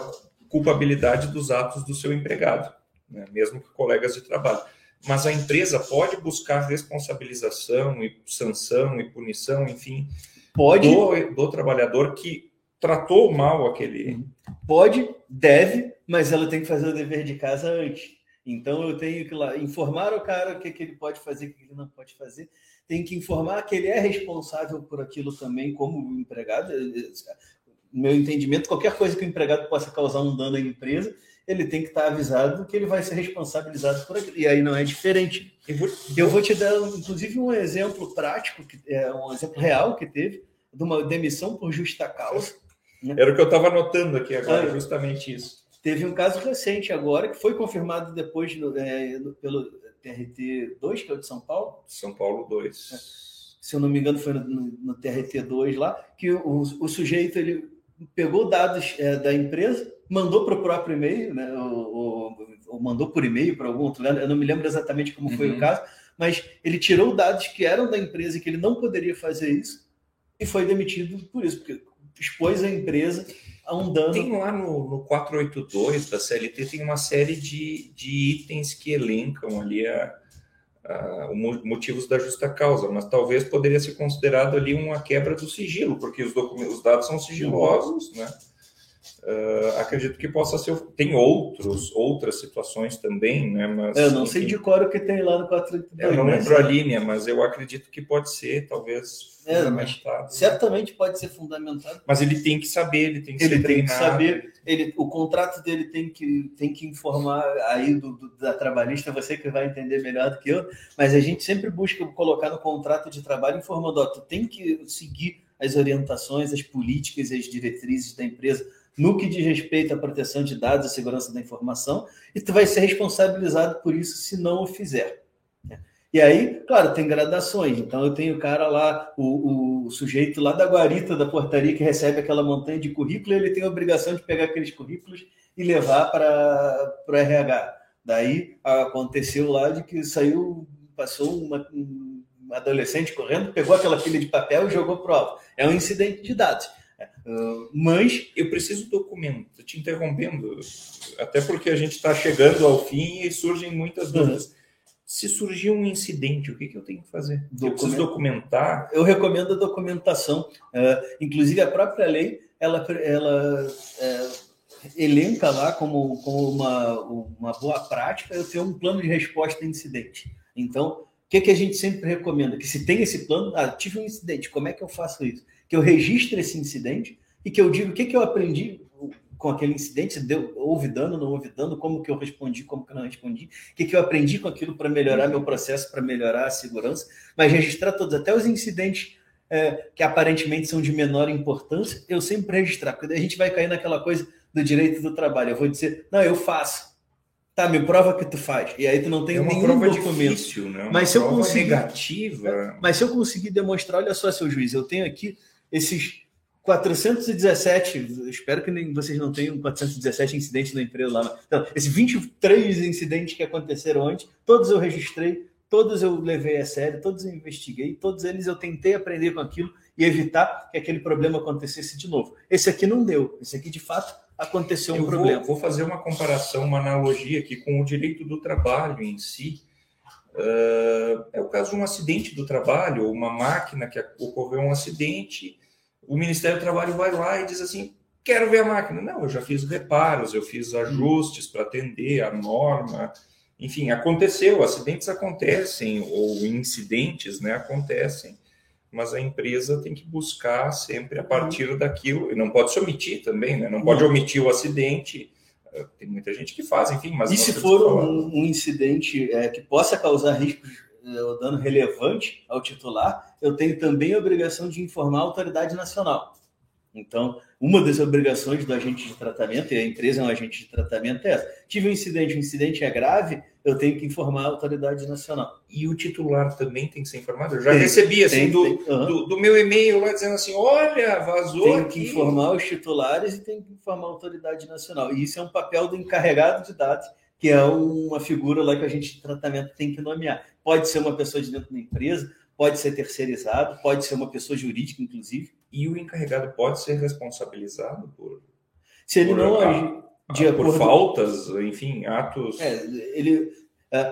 culpabilidade 0.48 1.28
dos 1.28 1.50
atos 1.50 1.84
do 1.84 1.94
seu 1.94 2.12
empregado, 2.12 2.72
né? 3.10 3.24
mesmo 3.32 3.60
que 3.60 3.70
colegas 3.70 4.14
de 4.14 4.20
trabalho. 4.20 4.60
Mas 5.08 5.26
a 5.26 5.32
empresa 5.32 5.80
pode 5.80 6.16
buscar 6.18 6.60
responsabilização 6.68 8.02
e 8.04 8.20
sanção 8.26 9.00
e 9.00 9.10
punição, 9.10 9.66
enfim, 9.66 10.06
pode 10.54 10.88
do, 10.88 11.34
do 11.34 11.50
trabalhador 11.50 12.14
que 12.14 12.52
tratou 12.78 13.32
mal 13.32 13.66
aquele. 13.66 14.14
Uhum. 14.14 14.28
Pode, 14.66 15.08
deve, 15.28 15.94
mas 16.06 16.32
ela 16.32 16.46
tem 16.46 16.60
que 16.60 16.66
fazer 16.66 16.88
o 16.88 16.94
dever 16.94 17.24
de 17.24 17.34
casa 17.34 17.68
antes. 17.68 18.10
Então 18.44 18.82
eu 18.82 18.96
tenho 18.96 19.26
que 19.26 19.34
lá 19.34 19.56
informar 19.56 20.12
o 20.12 20.20
cara 20.20 20.52
o 20.52 20.60
que, 20.60 20.70
que 20.70 20.82
ele 20.82 20.96
pode 20.96 21.20
fazer, 21.20 21.46
o 21.46 21.54
que 21.54 21.62
ele 21.62 21.74
não 21.74 21.88
pode 21.88 22.14
fazer 22.14 22.48
tem 22.88 23.04
que 23.04 23.16
informar 23.16 23.62
que 23.62 23.74
ele 23.74 23.88
é 23.88 23.98
responsável 23.98 24.82
por 24.82 25.00
aquilo 25.00 25.34
também, 25.34 25.72
como 25.74 26.18
empregado. 26.18 26.72
No 27.92 28.02
meu 28.02 28.14
entendimento, 28.14 28.68
qualquer 28.68 28.96
coisa 28.96 29.16
que 29.16 29.24
o 29.24 29.28
empregado 29.28 29.68
possa 29.68 29.90
causar 29.90 30.20
um 30.20 30.36
dano 30.36 30.56
à 30.56 30.60
empresa, 30.60 31.14
ele 31.46 31.66
tem 31.66 31.82
que 31.82 31.88
estar 31.88 32.06
avisado 32.06 32.64
que 32.66 32.76
ele 32.76 32.86
vai 32.86 33.02
ser 33.02 33.14
responsabilizado 33.14 34.06
por 34.06 34.16
aquilo. 34.16 34.36
E 34.36 34.46
aí 34.46 34.62
não 34.62 34.76
é 34.76 34.84
diferente. 34.84 35.52
Eu 36.16 36.28
vou 36.28 36.40
te 36.40 36.54
dar, 36.54 36.74
inclusive, 36.76 37.38
um 37.38 37.52
exemplo 37.52 38.14
prático, 38.14 38.64
é 38.86 39.12
um 39.12 39.32
exemplo 39.32 39.60
real 39.60 39.96
que 39.96 40.06
teve, 40.06 40.44
de 40.72 40.82
uma 40.82 41.04
demissão 41.04 41.56
por 41.56 41.72
justa 41.72 42.08
causa. 42.08 42.54
Né? 43.02 43.14
Era 43.18 43.32
o 43.32 43.34
que 43.34 43.40
eu 43.40 43.46
estava 43.46 43.68
anotando 43.68 44.16
aqui 44.16 44.34
agora, 44.34 44.68
ah, 44.68 44.70
justamente 44.70 45.34
isso. 45.34 45.62
Teve 45.82 46.06
um 46.06 46.14
caso 46.14 46.38
recente 46.38 46.92
agora, 46.92 47.28
que 47.28 47.40
foi 47.40 47.54
confirmado 47.54 48.14
depois 48.14 48.52
é, 48.76 49.18
pelo 49.40 49.68
TRT 50.02 50.78
2, 50.80 51.02
que 51.02 51.10
é 51.10 51.14
o 51.14 51.18
de 51.18 51.26
São 51.26 51.40
Paulo? 51.40 51.84
São 51.86 52.12
Paulo 52.12 52.46
2. 52.48 52.76
É. 52.92 53.22
Se 53.60 53.76
eu 53.76 53.80
não 53.80 53.88
me 53.88 54.00
engano, 54.00 54.18
foi 54.18 54.32
no, 54.32 54.44
no, 54.44 54.78
no 54.82 54.94
TRT 54.94 55.42
2 55.42 55.76
lá, 55.76 55.94
que 56.18 56.32
o, 56.32 56.60
o 56.60 56.88
sujeito 56.88 57.38
ele 57.38 57.70
pegou 58.14 58.48
dados 58.48 58.96
é, 58.98 59.16
da 59.16 59.32
empresa, 59.32 59.92
mandou 60.08 60.44
para 60.44 60.54
o 60.54 60.62
próprio 60.62 60.96
e-mail, 60.96 61.34
né, 61.34 61.52
ou, 61.52 61.94
ou, 61.94 62.46
ou 62.68 62.80
mandou 62.80 63.10
por 63.10 63.24
e-mail 63.24 63.56
para 63.56 63.68
algum 63.68 63.84
outro, 63.84 64.04
eu 64.04 64.28
não 64.28 64.36
me 64.36 64.44
lembro 64.44 64.66
exatamente 64.66 65.12
como 65.12 65.30
foi 65.36 65.50
uhum. 65.50 65.56
o 65.56 65.60
caso, 65.60 65.82
mas 66.18 66.44
ele 66.64 66.78
tirou 66.78 67.14
dados 67.14 67.46
que 67.48 67.64
eram 67.64 67.88
da 67.88 67.96
empresa 67.96 68.40
que 68.40 68.50
ele 68.50 68.56
não 68.56 68.74
poderia 68.74 69.14
fazer 69.14 69.50
isso 69.50 69.88
e 70.38 70.44
foi 70.44 70.66
demitido 70.66 71.18
por 71.28 71.44
isso, 71.44 71.58
porque 71.58 71.80
expôs 72.18 72.62
a 72.62 72.70
empresa 72.70 73.26
um 73.70 73.92
dano. 73.92 74.12
Tem 74.12 74.36
lá 74.36 74.50
no, 74.50 74.88
no 74.88 75.04
482 75.04 76.10
da 76.10 76.18
CLT, 76.18 76.66
tem 76.66 76.82
uma 76.82 76.96
série 76.96 77.36
de, 77.36 77.92
de 77.94 78.32
itens 78.32 78.74
que 78.74 78.92
elencam 78.92 79.60
ali 79.60 79.86
a, 79.86 80.14
a, 80.84 81.30
motivos 81.64 82.08
da 82.08 82.18
justa 82.18 82.48
causa, 82.48 82.88
mas 82.88 83.04
talvez 83.04 83.44
poderia 83.44 83.78
ser 83.78 83.94
considerado 83.94 84.56
ali 84.56 84.74
uma 84.74 85.00
quebra 85.00 85.34
do 85.34 85.48
sigilo, 85.48 85.98
porque 85.98 86.22
os, 86.22 86.32
documentos, 86.32 86.74
os 86.74 86.82
dados 86.82 87.06
são 87.06 87.18
sigilosos, 87.18 88.12
né? 88.14 88.28
Uh, 89.24 89.78
acredito 89.78 90.18
que 90.18 90.26
possa 90.26 90.58
ser. 90.58 90.76
Tem 90.96 91.14
outros, 91.14 91.92
outras 91.92 92.40
situações 92.40 92.96
também, 92.96 93.48
né? 93.52 93.68
Mas, 93.68 93.96
eu 93.96 94.10
não 94.10 94.24
enfim, 94.24 94.32
sei 94.32 94.46
de 94.46 94.58
cor 94.58 94.82
o 94.82 94.90
que 94.90 94.98
tem 94.98 95.22
lá 95.22 95.38
no 95.38 95.46
482. 95.46 96.10
Eu 96.10 96.16
não 96.16 96.28
lembro 96.28 96.56
a 96.56 96.60
linha, 96.60 97.00
mas 97.00 97.28
eu 97.28 97.40
acredito 97.40 97.88
que 97.88 98.02
pode 98.02 98.32
ser, 98.34 98.66
talvez, 98.66 99.40
é, 99.46 99.58
fundamentado. 99.58 100.34
Certamente 100.34 100.94
pode 100.94 101.20
ser 101.20 101.28
fundamentado. 101.28 102.02
Mas 102.04 102.20
ele 102.20 102.40
tem 102.40 102.58
que 102.58 102.66
saber, 102.66 103.10
ele 103.10 103.20
tem 103.20 103.36
que 103.36 103.44
ele 103.44 103.56
ser 103.56 103.62
tem 103.62 103.86
treinado. 103.86 103.92
que 103.92 104.04
saber. 104.04 104.52
Ele, 104.66 104.92
o 104.96 105.08
contrato 105.08 105.62
dele 105.62 105.84
tem 105.84 106.08
que, 106.10 106.52
tem 106.56 106.72
que 106.72 106.84
informar 106.88 107.44
aí 107.68 107.94
do, 107.94 108.16
do, 108.16 108.36
da 108.36 108.52
trabalhista, 108.52 109.12
você 109.12 109.36
que 109.36 109.50
vai 109.50 109.66
entender 109.66 110.02
melhor 110.02 110.30
do 110.30 110.40
que 110.40 110.50
eu, 110.50 110.68
mas 110.98 111.14
a 111.14 111.20
gente 111.20 111.44
sempre 111.44 111.70
busca 111.70 112.04
colocar 112.06 112.50
no 112.50 112.58
contrato 112.58 113.08
de 113.08 113.22
trabalho 113.22 113.58
informando, 113.58 114.00
ó, 114.00 114.06
tu 114.06 114.20
tem 114.20 114.48
que 114.48 114.82
seguir 114.88 115.42
as 115.60 115.76
orientações, 115.76 116.52
as 116.52 116.62
políticas 116.62 117.30
e 117.30 117.36
as 117.36 117.44
diretrizes 117.44 118.16
da 118.16 118.24
empresa 118.24 118.66
no 118.96 119.16
que 119.16 119.28
diz 119.28 119.44
respeito 119.44 119.94
à 119.94 119.96
proteção 119.96 120.44
de 120.44 120.58
dados 120.58 120.90
e 120.90 120.94
segurança 120.94 121.32
da 121.32 121.40
informação, 121.40 122.06
e 122.34 122.40
tu 122.40 122.52
vai 122.52 122.66
ser 122.66 122.80
responsabilizado 122.80 123.80
por 123.82 123.94
isso 123.94 124.16
se 124.18 124.40
não 124.40 124.62
o 124.62 124.66
fizer. 124.66 125.22
Né? 125.64 125.80
E 126.12 126.20
aí, 126.20 126.62
claro, 126.66 126.92
tem 126.92 127.08
gradações. 127.08 127.78
Então, 127.78 128.04
eu 128.04 128.12
tenho 128.12 128.36
o 128.36 128.38
cara 128.38 128.68
lá, 128.68 129.12
o, 129.16 129.86
o, 129.86 129.90
sujeito 129.90 130.40
lá 130.40 130.52
da 130.52 130.66
guarita 130.66 131.16
da 131.16 131.26
portaria 131.26 131.74
que 131.74 131.82
recebe 131.82 132.20
aquela 132.20 132.42
montanha 132.42 132.78
de 132.78 132.90
currículo, 132.90 133.34
ele 133.34 133.50
tem 133.50 133.62
a 133.62 133.68
obrigação 133.68 134.14
de 134.14 134.22
pegar 134.22 134.44
aqueles 134.44 134.70
currículos 134.70 135.26
e 135.56 135.64
levar 135.64 136.10
para 136.10 136.94
o 137.08 137.14
RH. 137.14 137.78
Daí 138.04 138.56
aconteceu 138.62 139.50
lá 139.50 139.70
de 139.70 139.82
que 139.84 140.04
saiu, 140.04 140.66
passou 140.96 141.42
uma, 141.42 141.66
um 141.72 142.22
adolescente 142.50 143.12
correndo, 143.12 143.52
pegou 143.52 143.74
aquela 143.74 143.98
pilha 143.98 144.18
de 144.18 144.26
papel 144.26 144.68
e 144.68 144.70
jogou 144.70 144.98
prova. 144.98 145.38
É 145.56 145.66
um 145.66 145.72
incidente 145.72 146.22
de 146.22 146.34
dados. 146.34 146.68
Uh, 147.24 147.70
mas 147.72 148.30
eu 148.34 148.50
preciso 148.50 148.90
documentar, 148.90 149.64
te 149.64 149.78
interrompendo, 149.78 150.58
até 151.18 151.40
porque 151.40 151.70
a 151.70 151.76
gente 151.76 151.92
está 151.92 152.14
chegando 152.14 152.66
ao 152.66 152.84
fim 152.84 153.20
e 153.22 153.30
surgem 153.30 153.70
muitas 153.70 154.08
uhum. 154.08 154.20
dúvidas. 154.20 154.46
Uhum. 154.46 154.52
Se 155.06 155.28
surgir 155.28 155.70
um 155.70 155.84
incidente, 155.84 156.50
o 156.50 156.56
que, 156.56 156.68
que 156.68 156.76
eu 156.76 156.82
tenho 156.82 157.02
que 157.02 157.10
fazer? 157.10 157.46
Documento. 157.50 157.64
Eu 157.64 157.70
preciso 157.72 157.96
documentar? 157.96 158.90
Eu 158.92 159.02
recomendo 159.02 159.52
a 159.52 159.56
documentação. 159.56 160.48
Uh, 160.74 161.06
inclusive, 161.20 161.60
a 161.60 161.70
própria 161.70 162.06
lei, 162.06 162.40
ela, 162.58 162.86
ela 162.90 163.72
é, 164.00 164.30
elenca 164.96 165.50
lá 165.50 165.72
como, 165.72 166.20
como 166.22 166.50
uma, 166.50 167.00
uma 167.00 167.52
boa 167.52 167.80
prática 167.80 168.34
eu 168.34 168.48
ter 168.48 168.60
um 168.60 168.72
plano 168.72 169.00
de 169.00 169.08
resposta 169.08 169.64
a 169.64 169.68
incidente. 169.68 170.34
Então, 170.56 171.02
o 171.02 171.06
que, 171.28 171.40
que 171.40 171.50
a 171.50 171.54
gente 171.54 171.76
sempre 171.76 172.08
recomenda? 172.08 172.56
Que 172.56 172.66
se 172.66 172.84
tem 172.84 173.02
esse 173.02 173.26
plano, 173.26 173.52
ah, 173.56 173.68
tive 173.68 173.98
um 173.98 174.04
incidente, 174.04 174.50
como 174.50 174.68
é 174.68 174.72
que 174.72 174.82
eu 174.82 174.88
faço 174.88 175.24
isso? 175.24 175.44
Que 175.72 175.76
eu 175.76 175.80
registre 175.80 176.38
esse 176.38 176.58
incidente 176.58 177.18
e 177.42 177.50
que 177.50 177.58
eu 177.58 177.70
diga 177.70 177.88
o 177.88 177.94
que, 177.94 178.04
que 178.04 178.14
eu 178.14 178.20
aprendi, 178.20 178.82
com 179.38 179.48
aquele 179.48 179.72
incidente, 179.72 180.20
deu, 180.20 180.52
houve 180.54 180.86
dano, 180.86 181.16
não 181.16 181.28
houve 181.28 181.48
dano, 181.48 181.78
como 181.78 182.02
que 182.02 182.10
eu 182.10 182.18
respondi, 182.18 182.62
como 182.62 182.84
que 182.84 182.92
eu 182.92 182.96
não 182.96 183.04
respondi, 183.04 183.46
o 183.46 183.74
que, 183.74 183.86
que 183.86 183.96
eu 183.96 184.00
aprendi 184.00 184.38
com 184.38 184.48
aquilo 184.48 184.76
para 184.76 184.90
melhorar 184.90 185.28
meu 185.28 185.42
processo, 185.42 185.90
para 185.90 186.02
melhorar 186.02 186.44
a 186.44 186.50
segurança, 186.50 187.06
mas 187.34 187.50
registrar 187.50 187.92
todos, 187.92 188.12
até 188.12 188.36
os 188.36 188.44
incidentes 188.44 189.16
é, 189.48 189.88
que 189.94 190.02
aparentemente 190.02 190.66
são 190.66 190.82
de 190.82 190.92
menor 190.92 191.30
importância, 191.30 192.04
eu 192.06 192.20
sempre 192.20 192.58
registrar, 192.58 192.92
porque 192.92 193.14
a 193.14 193.18
gente 193.18 193.38
vai 193.38 193.48
cair 193.48 193.68
naquela 193.68 193.98
coisa 193.98 194.28
do 194.52 194.62
direito 194.62 195.00
do 195.00 195.14
trabalho. 195.14 195.52
Eu 195.52 195.56
vou 195.56 195.68
dizer, 195.68 196.06
não, 196.12 196.22
eu 196.22 196.36
faço. 196.36 196.92
Tá, 197.54 197.66
me 197.66 197.80
prova 197.80 198.14
que 198.14 198.26
tu 198.26 198.36
faz. 198.36 198.74
E 198.78 198.86
aí 198.86 199.02
tu 199.02 199.08
não 199.08 199.24
tem 199.24 199.38
é 199.38 199.40
nenhum 199.40 199.62
prova 199.62 199.88
documento. 199.88 200.36
Difícil, 200.36 200.68
né? 200.68 200.90
mas 200.92 201.08
se 201.08 201.16
eu 201.16 201.28
conseguir 201.28 201.70
negativa. 201.70 202.78
Mas 202.82 202.98
se 202.98 203.04
eu 203.04 203.08
conseguir 203.08 203.50
demonstrar, 203.50 204.02
olha 204.02 204.12
só, 204.12 204.30
seu 204.30 204.50
juiz, 204.50 204.74
eu 204.74 204.82
tenho 204.82 205.06
aqui 205.06 205.38
esses 205.72 206.22
417, 206.62 208.28
espero 208.28 208.62
que 208.62 208.92
vocês 208.92 209.18
não 209.18 209.32
tenham 209.32 209.58
417 209.58 210.36
incidentes 210.36 210.72
na 210.72 210.82
empresa 210.82 211.12
lá. 211.12 211.38
Então, 211.46 211.66
esses 211.74 211.92
23 211.92 212.78
incidentes 212.84 213.34
que 213.34 213.42
aconteceram 213.42 214.06
antes, 214.06 214.28
todos 214.46 214.70
eu 214.70 214.78
registrei, 214.78 215.46
todos 215.68 216.02
eu 216.02 216.20
levei 216.20 216.58
a 216.58 216.66
sério, 216.66 217.00
todos 217.00 217.24
eu 217.24 217.34
investiguei, 217.34 217.94
todos 217.94 218.22
eles 218.22 218.46
eu 218.46 218.54
tentei 218.54 218.94
aprender 218.94 219.32
com 219.32 219.40
aquilo 219.40 219.72
e 219.98 220.04
evitar 220.04 220.70
que 220.70 220.78
aquele 220.78 221.00
problema 221.00 221.38
acontecesse 221.38 221.98
de 221.98 222.08
novo. 222.08 222.36
Esse 222.48 222.70
aqui 222.70 222.86
não 222.86 223.04
deu, 223.04 223.38
esse 223.42 223.56
aqui 223.56 223.68
de 223.68 223.80
fato 223.80 224.14
aconteceu 224.38 224.94
um 224.94 224.98
eu 224.98 225.06
problema. 225.06 225.38
Vou, 225.38 225.48
vou 225.48 225.56
fazer 225.56 225.82
uma 225.82 225.98
comparação, 225.98 226.64
uma 226.64 226.78
analogia 226.78 227.40
aqui 227.40 227.56
com 227.56 227.80
o 227.80 227.84
direito 227.84 228.24
do 228.24 228.40
trabalho 228.40 229.02
em 229.02 229.18
si. 229.18 229.62
Uh, 230.34 231.24
é 231.32 231.40
o 231.40 231.48
caso 231.48 231.70
de 231.70 231.76
um 231.76 231.82
acidente 231.82 232.34
do 232.34 232.46
trabalho, 232.46 233.10
uma 233.10 233.30
máquina 233.30 233.86
que 233.86 233.98
ocorreu 234.18 234.60
um 234.60 234.70
acidente 234.70 235.58
o 236.06 236.16
Ministério 236.16 236.58
do 236.58 236.62
Trabalho 236.62 236.94
vai 236.94 237.12
lá 237.12 237.40
e 237.40 237.46
diz 237.46 237.60
assim: 237.60 237.94
quero 238.24 238.50
ver 238.50 238.60
a 238.60 238.64
máquina. 238.64 239.00
Não, 239.00 239.22
eu 239.22 239.28
já 239.28 239.40
fiz 239.40 239.64
reparos, 239.64 240.34
eu 240.34 240.42
fiz 240.42 240.74
ajustes 240.74 241.46
para 241.46 241.62
atender 241.62 242.22
a 242.22 242.32
norma. 242.32 243.12
Enfim, 243.58 243.90
aconteceu, 243.90 244.62
acidentes 244.62 245.08
acontecem, 245.08 246.00
ou 246.00 246.44
incidentes 246.44 247.40
né, 247.40 247.52
acontecem, 247.52 248.36
mas 248.90 249.14
a 249.14 249.20
empresa 249.20 249.80
tem 249.80 249.94
que 249.94 250.04
buscar 250.04 250.72
sempre 250.72 251.20
a 251.20 251.24
partir 251.24 251.70
uhum. 251.70 251.78
daquilo, 251.78 252.32
e 252.32 252.34
não 252.34 252.50
pode 252.50 252.72
se 252.72 252.80
omitir 252.80 253.22
também, 253.22 253.56
né? 253.56 253.68
não 253.68 253.80
pode 253.82 254.02
omitir 254.02 254.42
o 254.42 254.50
acidente. 254.50 255.32
Tem 255.98 256.08
muita 256.08 256.34
gente 256.34 256.54
que 256.54 256.62
faz, 256.62 256.90
enfim, 256.90 257.12
mas. 257.12 257.30
E 257.30 257.36
se 257.36 257.52
for 257.52 257.94
um, 257.94 258.26
um, 258.26 258.44
incidente 258.44 259.32
é, 259.32 259.48
que 259.48 259.62
possa 259.62 259.96
causar 259.96 260.32
riscos 260.32 260.70
eh, 261.04 261.22
o 261.22 261.34
dano 261.34 261.58
relevante 261.58 262.44
ao 262.48 262.62
titular, 262.62 263.36
eu 263.40 263.56
tenho 263.56 263.78
também 263.78 264.14
a 264.14 264.18
obrigação 264.18 264.68
de 264.68 264.82
informar 264.82 265.18
a 265.18 265.22
autoridade 265.22 265.74
nacional. 265.74 266.34
Então, 266.94 267.40
uma 267.58 267.82
das 267.82 267.98
obrigações 268.00 268.64
do 268.66 268.74
agente 268.74 269.08
de 269.08 269.14
tratamento, 269.14 269.72
e 269.72 269.78
a 269.78 269.86
empresa 269.86 270.20
é 270.20 270.24
um 270.24 270.28
agente 270.28 270.64
de 270.64 270.70
tratamento, 270.70 271.26
é 271.26 271.30
essa. 271.30 271.48
Tive 271.66 271.88
um 271.88 271.92
incidente, 271.92 272.34
o 272.34 272.36
um 272.36 272.40
incidente 272.40 272.84
é 272.84 272.90
grave, 272.90 273.42
eu 273.64 273.78
tenho 273.78 273.98
que 273.98 274.04
informar 274.04 274.42
a 274.42 274.48
autoridade 274.48 275.06
nacional. 275.06 275.58
E 275.70 275.88
o 275.88 275.94
titular 275.94 276.54
também 276.56 276.88
tem 276.88 277.02
que 277.02 277.08
ser 277.08 277.18
informado? 277.18 277.54
Eu 277.54 277.62
já 277.62 277.70
tem, 277.70 277.80
recebi, 277.80 278.24
assim, 278.24 278.36
tem, 278.36 278.50
do, 278.50 278.62
tem, 278.62 278.94
uhum. 278.94 279.06
do, 279.06 279.26
do, 279.26 279.40
meu 279.40 279.56
e-mail 279.56 280.00
lá 280.00 280.12
dizendo 280.12 280.34
assim, 280.34 280.52
olha, 280.54 281.20
vazou 281.20 281.64
Tem 281.64 281.88
que 281.88 282.02
informar 282.02 282.52
os 282.52 282.64
titulares 282.64 283.34
e 283.34 283.40
tem 283.40 283.62
que 283.62 283.72
informar 283.72 284.08
a 284.08 284.10
autoridade 284.10 284.68
nacional. 284.68 285.14
E 285.14 285.22
isso 285.22 285.38
é 285.38 285.42
um 285.42 285.48
papel 285.48 285.88
do 285.88 285.96
encarregado 285.96 286.66
de 286.66 286.76
dados, 286.76 287.06
que 287.42 287.48
é 287.48 287.60
uma 287.60 288.20
figura 288.20 288.62
lá 288.62 288.76
que 288.76 288.84
a 288.84 288.88
gente 288.88 289.16
de 289.16 289.20
tratamento 289.20 289.74
tem 289.74 289.92
que 289.92 290.00
nomear. 290.00 290.46
Pode 290.62 290.88
ser 290.88 291.00
uma 291.00 291.16
pessoa 291.16 291.42
de 291.42 291.50
dentro 291.50 291.72
da 291.72 291.80
empresa, 291.80 292.32
pode 292.56 292.78
ser 292.78 292.92
terceirizado, 292.92 293.82
pode 293.82 294.04
ser 294.04 294.14
uma 294.14 294.30
pessoa 294.30 294.56
jurídica, 294.56 295.02
inclusive. 295.02 295.50
E 295.72 295.88
o 295.88 295.98
encarregado 295.98 296.52
pode 296.54 296.80
ser 296.80 297.00
responsabilizado 297.00 298.06
por. 298.16 298.40
Se 299.04 299.18
ele 299.18 299.30
por, 299.30 299.38
não 299.38 299.60
agir 299.60 300.02
de 300.32 300.52
por 300.52 300.78
faltas, 300.78 301.48
enfim, 301.48 302.06
atos. 302.06 302.60
É, 302.60 302.84
ele, 303.12 303.50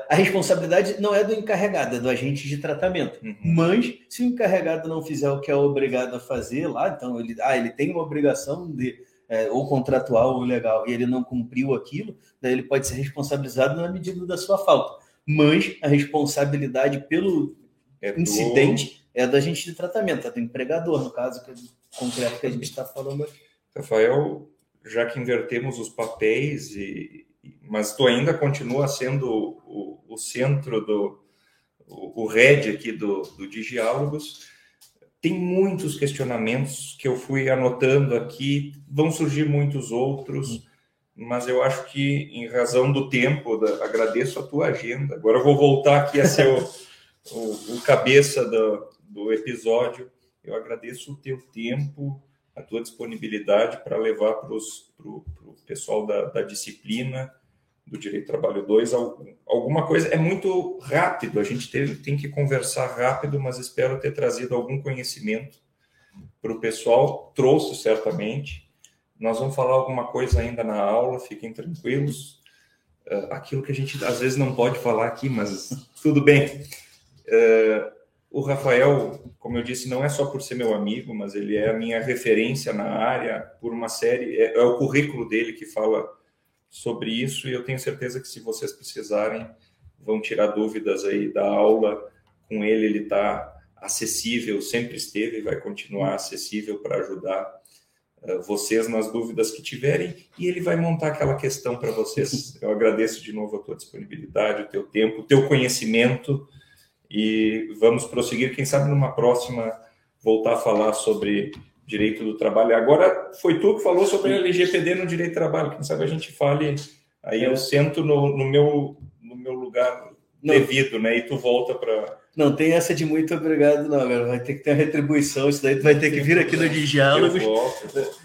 a 0.09 0.17
responsabilidade 0.17 1.01
não 1.01 1.15
é 1.15 1.23
do 1.23 1.33
encarregado, 1.33 1.95
é 1.95 2.01
do 2.01 2.09
agente 2.09 2.49
de 2.49 2.59
tratamento. 2.59 3.25
Uhum. 3.25 3.37
Mas, 3.45 3.95
se 4.09 4.25
o 4.25 4.27
encarregado 4.27 4.89
não 4.89 5.03
fizer 5.03 5.31
o 5.31 5.41
que 5.41 5.53
é 5.53 5.55
obrigado 5.55 6.17
a 6.17 6.21
fazer 6.21 6.67
lá, 6.67 6.89
então 6.89 7.21
ele, 7.21 7.37
ah, 7.43 7.57
ele 7.57 7.71
tem 7.71 7.93
uma 7.93 8.03
obrigação 8.03 8.69
de 8.69 8.99
é, 9.31 9.49
ou 9.49 9.69
contratual 9.69 10.35
ou 10.35 10.43
legal 10.43 10.85
e 10.89 10.93
ele 10.93 11.07
não 11.07 11.23
cumpriu 11.23 11.73
aquilo, 11.73 12.17
daí 12.43 12.53
ele 12.53 12.65
pode 12.65 12.89
ser 12.89 12.97
responsabilizado 12.97 13.81
na 13.81 13.89
medida 13.89 14.27
da 14.27 14.37
sua 14.37 14.59
falta. 14.59 15.03
Mas 15.25 15.77
a 15.81 15.87
responsabilidade 15.87 17.07
pelo 17.09 17.57
é 18.03 18.13
do... 18.13 18.21
incidente 18.21 19.07
é 19.15 19.29
da 19.29 19.39
gente 19.39 19.65
de 19.65 19.77
tratamento, 19.77 20.27
é 20.27 20.31
do 20.33 20.41
empregador, 20.41 21.05
no 21.05 21.11
caso 21.11 21.45
que, 21.45 21.53
concreto 21.97 22.41
que 22.41 22.47
a 22.47 22.51
gente 22.51 22.65
está 22.65 22.85
falando 22.85 23.23
aqui. 23.23 23.39
Rafael, 23.75 24.51
já 24.85 25.07
que 25.07 25.21
invertemos 25.21 25.79
os 25.79 25.89
papéis, 25.89 26.75
e, 26.75 27.25
mas 27.63 27.95
tu 27.95 28.09
ainda 28.09 28.35
continua 28.35 28.89
sendo 28.89 29.31
o, 29.65 30.01
o, 30.09 30.17
centro 30.17 30.85
do 30.85 31.23
o, 31.87 32.25
o 32.25 32.27
head 32.27 32.69
aqui 32.69 32.91
do, 32.91 33.23
do 33.23 33.49
Digiálogos, 33.49 34.49
tem 35.21 35.35
muitos 35.35 35.99
questionamentos 35.99 36.97
que 36.99 37.07
eu 37.07 37.17
fui 37.17 37.51
anotando 37.51 38.15
aqui, 38.15 38.73
vão 38.89 39.11
surgir 39.11 39.47
muitos 39.47 39.91
outros, 39.91 40.67
mas 41.15 41.47
eu 41.47 41.63
acho 41.63 41.91
que, 41.93 42.31
em 42.33 42.49
razão 42.49 42.91
do 42.91 43.11
tempo, 43.11 43.59
da, 43.59 43.85
agradeço 43.85 44.39
a 44.39 44.47
tua 44.47 44.69
agenda. 44.69 45.15
Agora 45.15 45.39
eu 45.39 45.45
vou 45.45 45.57
voltar 45.57 46.03
aqui 46.03 46.21
a 46.21 46.27
ser 46.27 46.49
o, 46.49 46.59
o, 47.37 47.75
o 47.75 47.81
cabeça 47.83 48.45
do, 48.49 48.89
do 49.03 49.33
episódio. 49.33 50.11
Eu 50.43 50.55
agradeço 50.55 51.13
o 51.13 51.17
teu 51.17 51.39
tempo, 51.53 52.23
a 52.57 52.63
tua 52.63 52.81
disponibilidade 52.81 53.85
para 53.85 53.99
levar 53.99 54.35
para 54.35 54.55
o 54.55 55.25
pessoal 55.67 56.07
da, 56.07 56.25
da 56.27 56.43
disciplina 56.43 57.31
do 57.87 57.99
Direito 57.99 58.25
do 58.25 58.27
Trabalho 58.27 58.67
2, 58.67 58.93
alguma 59.47 59.87
coisa. 59.87 60.09
É 60.09 60.17
muito 60.17 60.79
rápido, 60.79 61.41
a 61.41 61.45
gente 61.45 61.71
teve, 61.71 61.97
tem 61.97 62.17
que 62.17 62.29
conversar 62.29 62.87
rápido, 62.87 63.41
mas 63.41 63.59
espero 63.59 63.99
ter 63.99 64.13
trazido 64.13 64.55
algum 64.55 64.81
conhecimento 64.81 65.59
para 66.41 66.53
o 66.53 66.61
pessoal. 66.61 67.33
Trouxe 67.35 67.75
certamente. 67.75 68.71
Nós 69.19 69.39
vamos 69.39 69.55
falar 69.55 69.73
alguma 69.73 70.07
coisa 70.07 70.41
ainda 70.41 70.65
na 70.65 70.81
aula, 70.81 71.19
fiquem 71.21 71.53
tranquilos. 71.53 72.41
Uh, 73.07 73.33
aquilo 73.33 73.63
que 73.63 73.73
a 73.73 73.75
gente 73.75 74.03
às 74.05 74.21
vezes 74.21 74.39
não 74.39 74.55
pode 74.55 74.79
falar 74.79 75.09
aqui, 75.09 75.29
mas 75.29 75.71
tudo 76.01 76.23
bem. 76.23 76.47
Uh, 77.27 78.01
o 78.31 78.41
Rafael, 78.41 79.21
como 79.41 79.59
eu 79.59 79.63
disse, 79.63 79.89
não 79.89 80.05
é 80.05 80.09
só 80.09 80.27
por 80.27 80.41
ser 80.41 80.55
meu 80.55 80.73
amigo, 80.73 81.13
mas 81.13 81.35
ele 81.35 81.57
é 81.57 81.71
a 81.71 81.77
minha 81.77 82.01
referência 82.01 82.73
na 82.73 82.85
área 82.85 83.41
por 83.61 83.73
uma 83.73 83.89
série. 83.89 84.37
É, 84.37 84.57
é 84.57 84.63
o 84.63 84.79
currículo 84.79 85.29
dele 85.29 85.55
que 85.55 85.67
fala 85.67 86.09
sobre 86.71 87.11
isso 87.11 87.49
e 87.49 87.53
eu 87.53 87.65
tenho 87.65 87.79
certeza 87.79 88.21
que 88.21 88.29
se 88.29 88.39
vocês 88.39 88.73
precisarem, 88.73 89.45
vão 89.99 90.23
tirar 90.23 90.47
dúvidas 90.49 91.05
aí 91.05 91.31
da 91.31 91.45
aula 91.45 92.11
com 92.49 92.65
ele. 92.65 92.87
Ele 92.87 92.99
está 93.01 93.53
acessível, 93.77 94.63
sempre 94.63 94.97
esteve 94.97 95.39
e 95.39 95.43
vai 95.43 95.61
continuar 95.61 96.15
acessível 96.15 96.79
para 96.79 96.99
ajudar 96.99 97.61
uh, 98.23 98.43
vocês 98.43 98.89
nas 98.89 99.11
dúvidas 99.13 99.51
que 99.51 99.63
tiverem 99.63 100.15
e 100.39 100.47
ele 100.47 100.61
vai 100.61 100.77
montar 100.77 101.09
aquela 101.09 101.37
questão 101.37 101.77
para 101.77 101.91
vocês. 101.91 102.57
Eu 102.63 102.71
agradeço 102.71 103.23
de 103.23 103.33
novo 103.33 103.57
a 103.57 103.63
tua 103.63 103.77
disponibilidade, 103.77 104.63
o 104.63 104.69
teu 104.69 104.85
tempo, 104.85 105.23
o 105.23 105.27
teu 105.27 105.49
conhecimento 105.49 106.47
e 107.11 107.75
vamos 107.81 108.05
prosseguir, 108.05 108.55
quem 108.55 108.65
sabe 108.65 108.89
numa 108.89 109.13
próxima 109.13 109.73
voltar 110.23 110.53
a 110.53 110.59
falar 110.59 110.93
sobre 110.93 111.51
direito 111.91 112.23
do 112.25 112.37
trabalho. 112.37 112.75
Agora 112.75 113.33
foi 113.41 113.59
tu 113.59 113.75
que 113.75 113.83
falou 113.83 114.07
sobre 114.07 114.33
a 114.33 114.37
LGPD 114.37 114.95
no 114.95 115.07
direito 115.07 115.33
do 115.33 115.35
trabalho. 115.35 115.73
Quem 115.73 115.83
sabe 115.83 116.05
a 116.05 116.07
gente 116.07 116.33
fale, 116.33 116.77
aí 117.23 117.43
eu 117.43 117.57
sento 117.57 118.05
no, 118.05 118.37
no 118.37 118.49
meu, 118.49 118.97
no 119.21 119.37
meu 119.37 119.53
lugar 119.53 120.09
não. 120.43 120.55
devido, 120.55 120.99
né? 120.99 121.19
E 121.19 121.23
tu 121.23 121.37
volta 121.37 121.75
para. 121.75 122.19
Não 122.37 122.55
tem 122.55 122.73
essa 122.73 122.95
de 122.95 123.05
muito 123.05 123.35
obrigado, 123.35 123.89
não, 123.89 123.99
galera. 123.99 124.27
Vai 124.29 124.41
ter 124.41 124.55
que 124.55 124.63
ter 124.63 124.71
a 124.71 124.75
retribuição. 124.75 125.49
Isso 125.49 125.63
daí 125.63 125.77
tu 125.77 125.83
vai 125.83 125.99
ter 125.99 126.13
que 126.13 126.21
vir 126.21 126.39
aqui 126.39 126.57
no 126.57 126.69
Diálogos. 126.69 127.43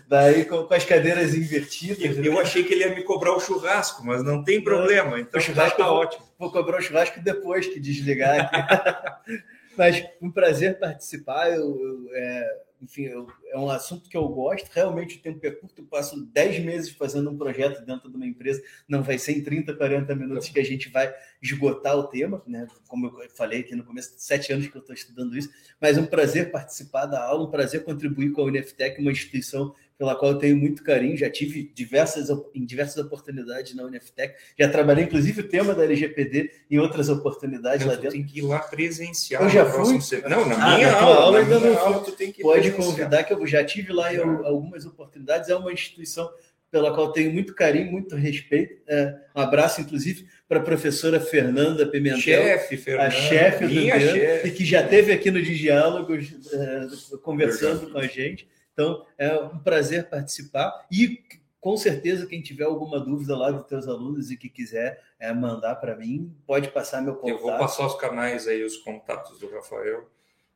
Daí 0.08 0.46
com, 0.46 0.64
com, 0.64 0.74
as 0.76 0.86
cadeiras 0.86 1.34
invertidas. 1.34 2.18
Eu, 2.24 2.34
né? 2.34 2.40
achei 2.40 2.64
que 2.64 2.74
ele 2.74 2.84
ia 2.84 2.94
me 2.94 3.02
cobrar 3.02 3.36
o 3.36 3.40
churrasco, 3.40 4.06
mas 4.06 4.24
não 4.24 4.44
tem 4.44 4.62
problema. 4.62 5.20
Então 5.20 5.42
o 5.42 5.44
churrasco 5.44 5.80
tá 5.80 5.92
ótimo. 5.92 6.24
Vou 6.38 6.52
cobrar 6.52 6.78
o 6.78 6.82
churrasco 6.82 7.20
depois 7.20 7.66
que 7.66 7.80
desligar 7.80 8.54
aqui. 8.54 9.34
mas 9.78 10.06
um 10.22 10.32
prazer 10.32 10.80
participar. 10.80 11.52
Eu, 11.52 11.80
eu 11.80 12.10
é 12.14 12.66
enfim, 12.82 13.04
eu, 13.04 13.28
é 13.48 13.58
um 13.58 13.70
assunto 13.70 14.10
que 14.10 14.18
eu 14.18 14.28
gosto, 14.28 14.70
realmente 14.72 15.18
o 15.18 15.22
tempo 15.22 15.46
é 15.46 15.52
curto, 15.52 15.82
eu 15.82 15.86
passo 15.86 16.24
10 16.24 16.64
meses 16.64 16.90
fazendo 16.92 17.30
um 17.30 17.38
projeto 17.38 17.84
dentro 17.86 18.10
de 18.10 18.16
uma 18.16 18.26
empresa, 18.26 18.62
não 18.88 19.02
vai 19.02 19.18
ser 19.18 19.34
em 19.34 19.42
30, 19.42 19.74
40 19.74 20.16
minutos 20.16 20.50
que 20.50 20.60
a 20.60 20.64
gente 20.64 20.90
vai 20.90 21.14
esgotar 21.42 21.96
o 21.96 22.08
tema, 22.08 22.44
né? 22.46 22.68
Como 22.88 23.08
eu 23.08 23.30
falei 23.36 23.62
aqui 23.62 23.76
no 23.76 23.84
começo, 23.84 24.14
sete 24.18 24.54
anos 24.54 24.68
que 24.68 24.76
eu 24.76 24.82
estou 24.82 24.94
estudando 24.94 25.38
isso, 25.38 25.50
mas 25.80 25.98
um 25.98 26.06
prazer 26.06 26.52
participar 26.52 27.06
da 27.06 27.24
aula, 27.24 27.48
um 27.48 27.52
prazer 27.52 27.84
contribuir 27.84 28.32
com 28.32 28.42
a 28.42 28.46
Unftec, 28.46 29.02
uma 29.02 29.12
instituição 29.12 29.74
pela 29.98 30.16
qual 30.16 30.34
eu 30.34 30.38
tenho 30.38 30.58
muito 30.58 30.84
carinho, 30.84 31.16
já 31.16 31.30
tive 31.30 31.72
diversas, 31.74 32.30
em 32.54 32.66
diversas 32.66 32.98
oportunidades 32.98 33.74
na 33.76 33.86
Unftec, 33.86 34.36
já 34.60 34.70
trabalhei 34.70 35.06
inclusive 35.06 35.42
o 35.42 35.48
tema 35.48 35.74
da 35.74 35.84
LGPD 35.84 36.52
em 36.70 36.78
outras 36.80 37.10
oportunidades 37.10 37.86
lá 37.86 37.96
dentro. 37.96 38.12
Tem 38.12 38.26
que 38.26 38.40
ir 38.40 38.42
lá 38.42 38.60
presencial. 38.60 39.44
Eu 39.44 39.50
já 39.50 39.66
fui? 39.66 40.00
Não, 40.30 40.46
na 40.48 40.56
ah, 40.56 40.76
minha 40.78 40.92
na 40.92 40.98
aula, 41.00 41.16
aula 41.22 41.40
ainda 41.40 41.60
não 41.60 41.78
aula, 41.78 42.06
Pode 42.42 42.72
convidar 42.72 43.24
que 43.24 43.34
eu 43.34 43.48
já 43.48 43.64
tive 43.64 43.94
lá 43.94 44.14
em 44.14 44.20
algumas 44.20 44.86
oportunidades, 44.86 45.50
é 45.50 45.56
uma 45.56 45.72
instituição 45.72 46.30
pela 46.76 46.94
qual 46.94 47.14
tenho 47.14 47.32
muito 47.32 47.56
carinho, 47.56 47.90
muito 47.90 48.18
respeito. 48.18 48.82
É, 48.86 49.16
um 49.34 49.40
abraço, 49.40 49.80
inclusive, 49.80 50.28
para 50.46 50.60
a 50.60 50.62
professora 50.62 51.22
Fernanda 51.22 51.86
Pimentel. 51.86 52.20
Chefe, 52.20 52.76
Fernanda. 52.76 53.08
A 53.08 53.12
chefe 53.12 53.66
do 53.66 53.74
chefe. 53.74 54.48
e 54.48 54.52
que 54.52 54.66
já 54.66 54.82
esteve 54.82 55.14
aqui 55.14 55.32
no 55.32 55.42
Diálogos 55.42 56.34
é, 56.52 57.18
conversando 57.20 57.86
Verdade. 57.86 57.92
com 57.94 57.98
a 57.98 58.08
gente. 58.08 58.46
Então, 58.76 59.06
é 59.18 59.34
um 59.40 59.58
prazer 59.58 60.10
participar. 60.10 60.86
E 60.92 61.24
com 61.62 61.76
certeza, 61.78 62.28
quem 62.28 62.44
tiver 62.44 62.66
alguma 62.66 63.00
dúvida 63.00 63.36
lá 63.36 63.50
dos 63.50 63.66
teus 63.66 63.88
alunos 63.88 64.30
e 64.30 64.38
que 64.38 64.50
quiser 64.50 65.02
é, 65.20 65.34
mandar 65.34 65.76
para 65.78 65.96
mim, 65.96 66.32
pode 66.46 66.70
passar 66.70 67.02
meu 67.02 67.16
contato. 67.16 67.40
Eu 67.40 67.42
vou 67.42 67.58
passar 67.58 67.88
os 67.88 67.96
canais 67.96 68.48
aí, 68.48 68.64
os 68.64 68.78
contatos 68.78 69.40
do 69.40 69.50
Rafael. 69.50 70.08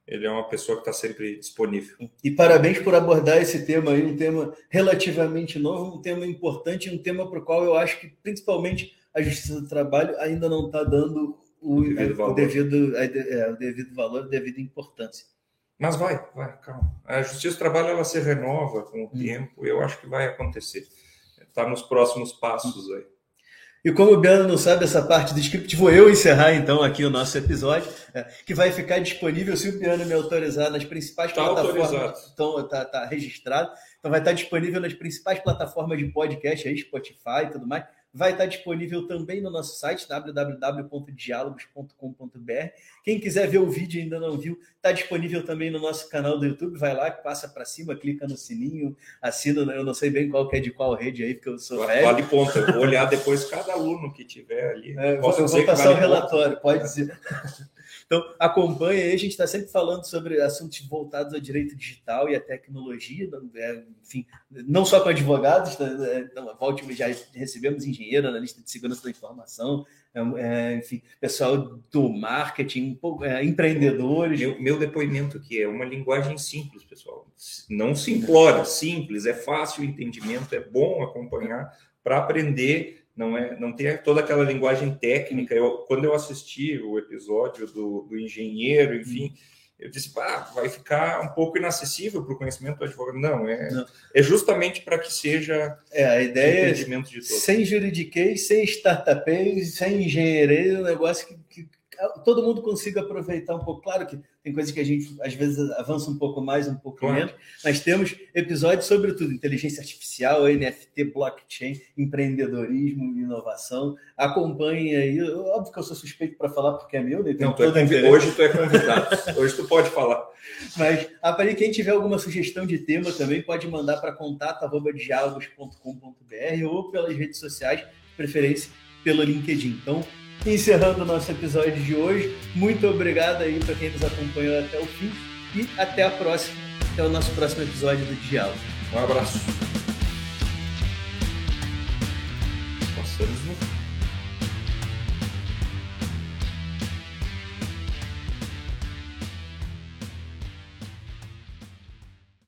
Ele 0.05 0.27
é 0.27 0.29
uma 0.29 0.47
pessoa 0.47 0.77
que 0.77 0.89
está 0.89 0.93
sempre 0.93 1.37
disponível. 1.37 1.97
E 2.23 2.29
parabéns 2.29 2.79
por 2.79 2.93
abordar 2.93 3.41
esse 3.41 3.65
tema 3.65 3.91
aí, 3.91 4.05
um 4.05 4.17
tema 4.17 4.53
relativamente 4.69 5.57
novo, 5.57 5.97
um 5.97 6.01
tema 6.01 6.27
importante, 6.27 6.91
um 6.91 6.97
tema 6.97 7.27
para 7.29 7.39
o 7.39 7.43
qual 7.43 7.63
eu 7.63 7.75
acho 7.75 7.99
que 7.99 8.09
principalmente 8.21 8.95
a 9.13 9.21
Justiça 9.21 9.61
do 9.61 9.67
Trabalho 9.67 10.15
ainda 10.19 10.49
não 10.49 10.67
está 10.67 10.83
dando 10.83 11.39
o, 11.61 11.81
Devido 11.81 12.11
o 12.11 12.15
valor. 12.15 12.35
devido, 12.35 12.95
é, 12.95 13.49
o 13.49 13.55
devido 13.55 13.95
valor, 13.95 14.23
a 14.23 14.27
devida 14.27 14.61
importância. 14.61 15.25
Mas 15.79 15.95
vai, 15.95 16.23
vai, 16.35 16.57
calma. 16.57 16.93
A 17.05 17.21
Justiça 17.21 17.55
do 17.55 17.59
Trabalho 17.59 17.87
ela 17.89 18.03
se 18.03 18.19
renova 18.19 18.83
com 18.83 19.03
o 19.05 19.11
Hum. 19.13 19.19
tempo. 19.19 19.65
Eu 19.65 19.81
acho 19.81 19.97
que 19.99 20.07
vai 20.07 20.25
acontecer. 20.27 20.85
Está 21.41 21.67
nos 21.67 21.81
próximos 21.81 22.33
passos 22.33 22.91
aí. 22.91 23.05
E 23.83 23.93
como 23.93 24.11
o 24.11 24.17
Biano 24.19 24.45
não 24.45 24.57
sabe 24.57 24.83
essa 24.83 25.01
parte 25.01 25.33
do 25.33 25.39
script, 25.39 25.73
vou 25.77 25.89
eu 25.89 26.09
encerrar 26.09 26.53
então 26.53 26.83
aqui 26.83 27.05
o 27.05 27.09
nosso 27.09 27.37
episódio, 27.37 27.89
é, 28.13 28.23
que 28.45 28.53
vai 28.53 28.73
ficar 28.73 28.99
disponível 28.99 29.55
se 29.55 29.69
o 29.69 29.79
Biano 29.79 30.05
me 30.05 30.13
autorizar 30.13 30.69
nas 30.69 30.83
principais 30.83 31.31
Tá 31.31 31.45
plataformas. 31.45 31.93
autorizado. 31.93 32.19
Então 32.33 32.67
tá, 32.67 32.83
tá 32.83 33.05
registrado. 33.05 33.71
Então 33.97 34.11
vai 34.11 34.19
estar 34.19 34.33
disponível 34.33 34.81
nas 34.81 34.93
principais 34.93 35.39
plataformas 35.39 35.97
de 35.97 36.05
podcast 36.11 36.67
aí, 36.67 36.77
Spotify 36.77 37.45
e 37.45 37.51
tudo 37.51 37.65
mais. 37.65 37.85
Vai 38.13 38.31
estar 38.31 38.45
disponível 38.47 39.07
também 39.07 39.39
no 39.39 39.51
nosso 39.51 39.77
site 39.77 40.07
www.diálogos.com.br. 40.07 42.69
Quem 43.03 43.19
quiser 43.19 43.47
ver 43.47 43.59
o 43.59 43.69
vídeo 43.69 43.99
e 43.99 44.03
ainda 44.03 44.19
não 44.19 44.35
viu, 44.37 44.59
está 44.75 44.91
disponível 44.91 45.45
também 45.45 45.69
no 45.69 45.79
nosso 45.79 46.09
canal 46.09 46.39
do 46.39 46.45
YouTube. 46.45 46.79
Vai 46.79 46.95
lá, 46.95 47.11
passa 47.11 47.47
para 47.47 47.65
cima, 47.65 47.95
clica 47.95 48.27
no 48.27 48.35
sininho, 48.35 48.97
assina. 49.21 49.61
Eu 49.73 49.83
não 49.83 49.93
sei 49.93 50.09
bem 50.09 50.27
qual 50.27 50.49
é 50.51 50.59
de 50.59 50.71
qual 50.71 50.95
rede 50.95 51.23
aí, 51.23 51.35
porque 51.35 51.49
eu 51.49 51.59
sou 51.59 51.85
velho. 51.85 52.05
Vale 52.05 52.23
ponta. 52.23 52.57
Eu 52.59 52.73
vou 52.73 52.81
olhar 52.81 53.05
depois 53.05 53.45
cada 53.45 53.73
aluno 53.73 54.11
que 54.11 54.25
tiver 54.25 54.71
ali. 54.71 54.97
É, 54.97 55.17
vou 55.17 55.31
que 55.31 55.61
passar 55.63 55.91
o 55.91 55.95
relatório, 55.95 56.59
pode 56.59 56.81
dizer. 56.83 57.15
Então, 58.11 58.33
acompanha 58.39 59.03
aí, 59.03 59.11
a 59.13 59.17
gente 59.17 59.29
está 59.29 59.45
sempre 59.45 59.67
falando 59.67 60.03
sobre 60.03 60.41
assuntos 60.41 60.79
voltados 60.79 61.31
ao 61.31 61.39
direito 61.39 61.75
digital 61.75 62.27
e 62.27 62.35
à 62.35 62.41
tecnologia, 62.41 63.29
é, 63.53 63.83
enfim, 64.03 64.25
não 64.49 64.83
só 64.83 64.99
com 64.99 65.09
advogados, 65.09 65.77
então, 65.79 66.57
volte, 66.59 66.91
já 66.95 67.05
recebemos 67.35 67.85
engenheiro, 67.85 68.27
analista 68.27 68.63
de 68.63 68.71
segurança 68.71 69.03
da 69.03 69.11
informação, 69.11 69.85
é, 70.11 70.21
é, 70.37 70.75
enfim, 70.77 71.03
pessoal 71.21 71.55
do 71.91 72.09
marketing, 72.09 72.99
empreendedores. 73.43 74.39
Meu, 74.39 74.59
meu 74.59 74.79
depoimento 74.79 75.37
aqui 75.37 75.61
é 75.61 75.67
uma 75.67 75.85
linguagem 75.85 76.35
simples, 76.35 76.83
pessoal. 76.83 77.27
Não 77.69 77.93
se 77.93 78.11
implora, 78.11 78.65
simples, 78.65 79.27
é 79.27 79.35
fácil 79.35 79.83
o 79.83 79.85
entendimento, 79.85 80.55
é 80.55 80.59
bom 80.59 81.03
acompanhar 81.03 81.71
para 82.03 82.17
aprender. 82.17 82.98
Não 83.19 83.37
é, 83.37 83.59
não 83.59 83.73
tem 83.75 83.97
toda 83.97 84.21
aquela 84.21 84.45
linguagem 84.45 84.95
técnica. 84.95 85.53
Eu, 85.53 85.79
quando 85.79 86.05
eu 86.05 86.13
assisti 86.13 86.77
o 86.79 86.97
episódio 86.97 87.67
do, 87.67 88.07
do 88.09 88.17
engenheiro, 88.17 88.95
enfim, 88.95 89.33
eu 89.77 89.89
disse, 89.89 90.13
ah, 90.17 90.49
vai 90.55 90.69
ficar 90.69 91.19
um 91.21 91.27
pouco 91.33 91.57
inacessível 91.57 92.23
para 92.23 92.33
o 92.33 92.37
conhecimento 92.37 92.77
do 92.77 92.85
advogado. 92.85 93.19
Não, 93.19 93.45
é, 93.45 93.69
Não. 93.71 93.85
é 94.15 94.23
justamente 94.23 94.83
para 94.83 94.97
que 94.97 95.11
seja 95.11 95.77
É, 95.91 96.05
a 96.05 96.21
ideia 96.21 96.59
é 96.67 96.69
entendimento 96.69 97.09
de 97.09 97.19
todos. 97.19 97.43
sem 97.43 97.65
juridiquês, 97.65 98.47
sem 98.47 98.63
startupês, 98.63 99.75
sem 99.75 100.05
engenharia, 100.05 100.79
um 100.79 100.83
negócio 100.83 101.27
que, 101.27 101.37
que 101.49 101.69
todo 102.23 102.43
mundo 102.43 102.61
consiga 102.61 103.01
aproveitar 103.01 103.55
um 103.55 103.59
pouco. 103.59 103.81
Claro 103.81 104.05
que 104.05 104.19
tem 104.43 104.53
coisas 104.53 104.71
que 104.71 104.79
a 104.79 104.85
gente 104.85 105.15
às 105.21 105.33
vezes 105.33 105.69
avança 105.71 106.09
um 106.09 106.17
pouco 106.17 106.41
mais, 106.41 106.67
um 106.67 106.75
pouco 106.75 106.99
Claro. 106.99 107.15
menos, 107.15 107.33
mas 107.63 107.79
temos 107.81 108.15
episódios 108.33 108.85
sobre 108.85 109.13
tudo: 109.13 109.33
inteligência 109.33 109.81
artificial, 109.81 110.47
NFT, 110.47 111.03
blockchain, 111.05 111.79
empreendedorismo, 111.97 113.03
inovação. 113.19 113.95
Acompanhem 114.17 114.95
aí. 114.95 115.21
Óbvio 115.21 115.73
que 115.73 115.79
eu 115.79 115.83
sou 115.83 115.95
suspeito 115.95 116.37
para 116.37 116.49
falar 116.49 116.73
porque 116.73 116.97
é 116.97 117.01
meu, 117.01 117.23
né? 117.23 117.35
Não, 117.39 117.53
tu 117.53 117.63
é 117.63 118.09
hoje 118.09 118.31
tu 118.31 118.41
é 118.41 118.49
convidado. 118.49 119.39
hoje 119.39 119.55
tu 119.55 119.67
pode 119.67 119.89
falar. 119.89 120.27
Mas 120.77 121.07
aparelho, 121.21 121.57
quem 121.57 121.71
tiver 121.71 121.91
alguma 121.91 122.17
sugestão 122.17 122.65
de 122.65 122.79
tema 122.79 123.11
também 123.11 123.41
pode 123.41 123.67
mandar 123.67 123.97
para 123.97 124.13
contato@diálogos.com.br 124.13 126.65
ou 126.67 126.91
pelas 126.91 127.15
redes 127.15 127.39
sociais, 127.39 127.83
preferência 128.15 128.71
pelo 129.03 129.23
LinkedIn. 129.23 129.79
Então, 129.81 130.03
encerrando 130.45 131.03
o 131.03 131.05
nosso 131.05 131.31
episódio 131.31 131.75
de 131.75 131.95
hoje, 131.95 132.35
muito 132.55 132.87
obrigado 132.87 133.41
aí 133.41 133.59
para 133.59 133.75
quem 133.75 133.89
nos 133.89 134.03
acompanhou 134.03 134.59
até 134.59 134.79
o 134.79 134.85
fim 134.85 135.11
e 135.55 135.67
até 135.77 136.03
a 136.03 136.11
próxima, 136.11 136.55
até 136.93 137.03
o 137.03 137.09
nosso 137.09 137.31
próximo 137.31 137.63
episódio 137.63 138.05
do 138.05 138.15
Diálogo. 138.27 138.59
Um 138.93 138.99
abraço. 138.99 139.39
Passamos 142.95 143.45
no 143.45 143.68